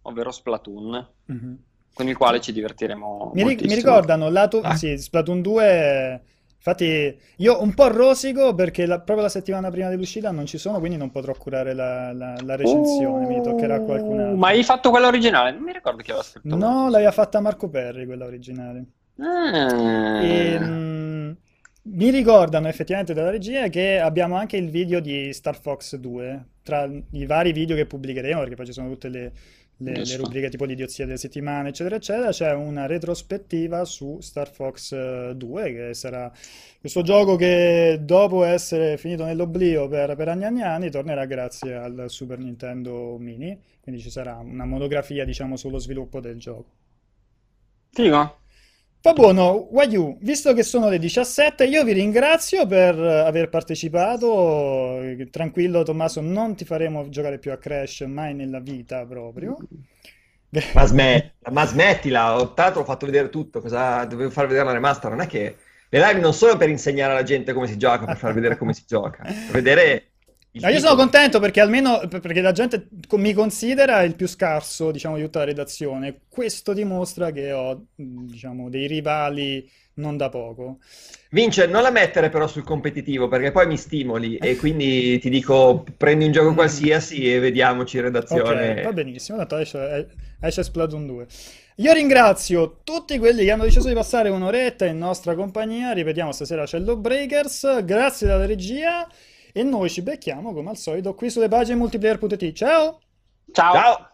[0.03, 1.55] ovvero Splatoon, mm-hmm.
[1.95, 4.61] con il quale ci divertiremo mi, mi ricordano, lato...
[4.61, 4.76] ah.
[4.76, 6.22] sì, Splatoon 2...
[6.59, 10.81] Infatti, io un po' rosico perché la, proprio la settimana prima dell'uscita non ci sono,
[10.81, 13.24] quindi non potrò curare la, la, la recensione.
[13.24, 14.37] Uh, mi toccherà qualcun altro.
[14.37, 15.53] Ma hai fatto quella originale?
[15.53, 16.57] Non mi ricordo chi aveva scritto.
[16.57, 18.85] No, l'aveva fatta Marco Perri, quella originale.
[19.20, 20.20] Ah.
[20.20, 21.07] E, mh,
[21.91, 26.91] mi ricordano effettivamente dalla regia che abbiamo anche il video di Star Fox 2, tra
[27.11, 29.32] i vari video che pubblicheremo, perché poi ci sono tutte le,
[29.78, 35.30] le, le rubriche tipo l'idiozia delle settimane, eccetera, eccetera, c'è una retrospettiva su Star Fox
[35.32, 36.30] 2, eh, che sarà
[36.78, 41.74] questo gioco che dopo essere finito nell'oblio per, per anni e anni, anni tornerà grazie
[41.74, 46.70] al Super Nintendo Mini, quindi ci sarà una monografia, diciamo, sullo sviluppo del gioco.
[47.93, 48.47] Figo.
[49.01, 54.99] Va buono, Wayu, visto che sono le 17, io vi ringrazio per aver partecipato.
[55.30, 59.57] Tranquillo, Tommaso, non ti faremo giocare più a Crash mai nella vita proprio.
[60.72, 65.11] Ma, smettila, ma smettila, tanto ho fatto vedere tutto, cosa dovevo far vedere la remaster,
[65.11, 65.57] non è che
[65.90, 68.72] le live non sono per insegnare alla gente come si gioca, per far vedere come
[68.72, 70.07] si gioca, per vedere
[70.51, 75.16] No, io sono contento perché almeno perché la gente mi considera il più scarso, diciamo,
[75.16, 76.20] di tutta la redazione.
[76.28, 80.78] Questo dimostra che ho, diciamo, dei rivali non da poco.
[81.30, 85.84] Vince, non la mettere però sul competitivo perché poi mi stimoli e quindi ti dico
[85.96, 86.55] prendi un gioco mm.
[86.55, 88.70] qualsiasi e vediamoci in redazione.
[88.70, 90.09] Ok, va benissimo, tanto esce,
[90.40, 91.26] esce Splatoon 2.
[91.76, 95.92] Io ringrazio tutti quelli che hanno deciso di passare un'oretta in nostra compagnia.
[95.92, 97.84] Ripetiamo, stasera c'è Breakers.
[97.84, 99.07] Grazie dalla regia.
[99.59, 102.52] E noi ci becchiamo come al solito qui sulle pagine multiplayer.it.
[102.52, 103.00] Ciao!
[103.50, 103.72] Ciao!
[103.74, 104.11] Ciao.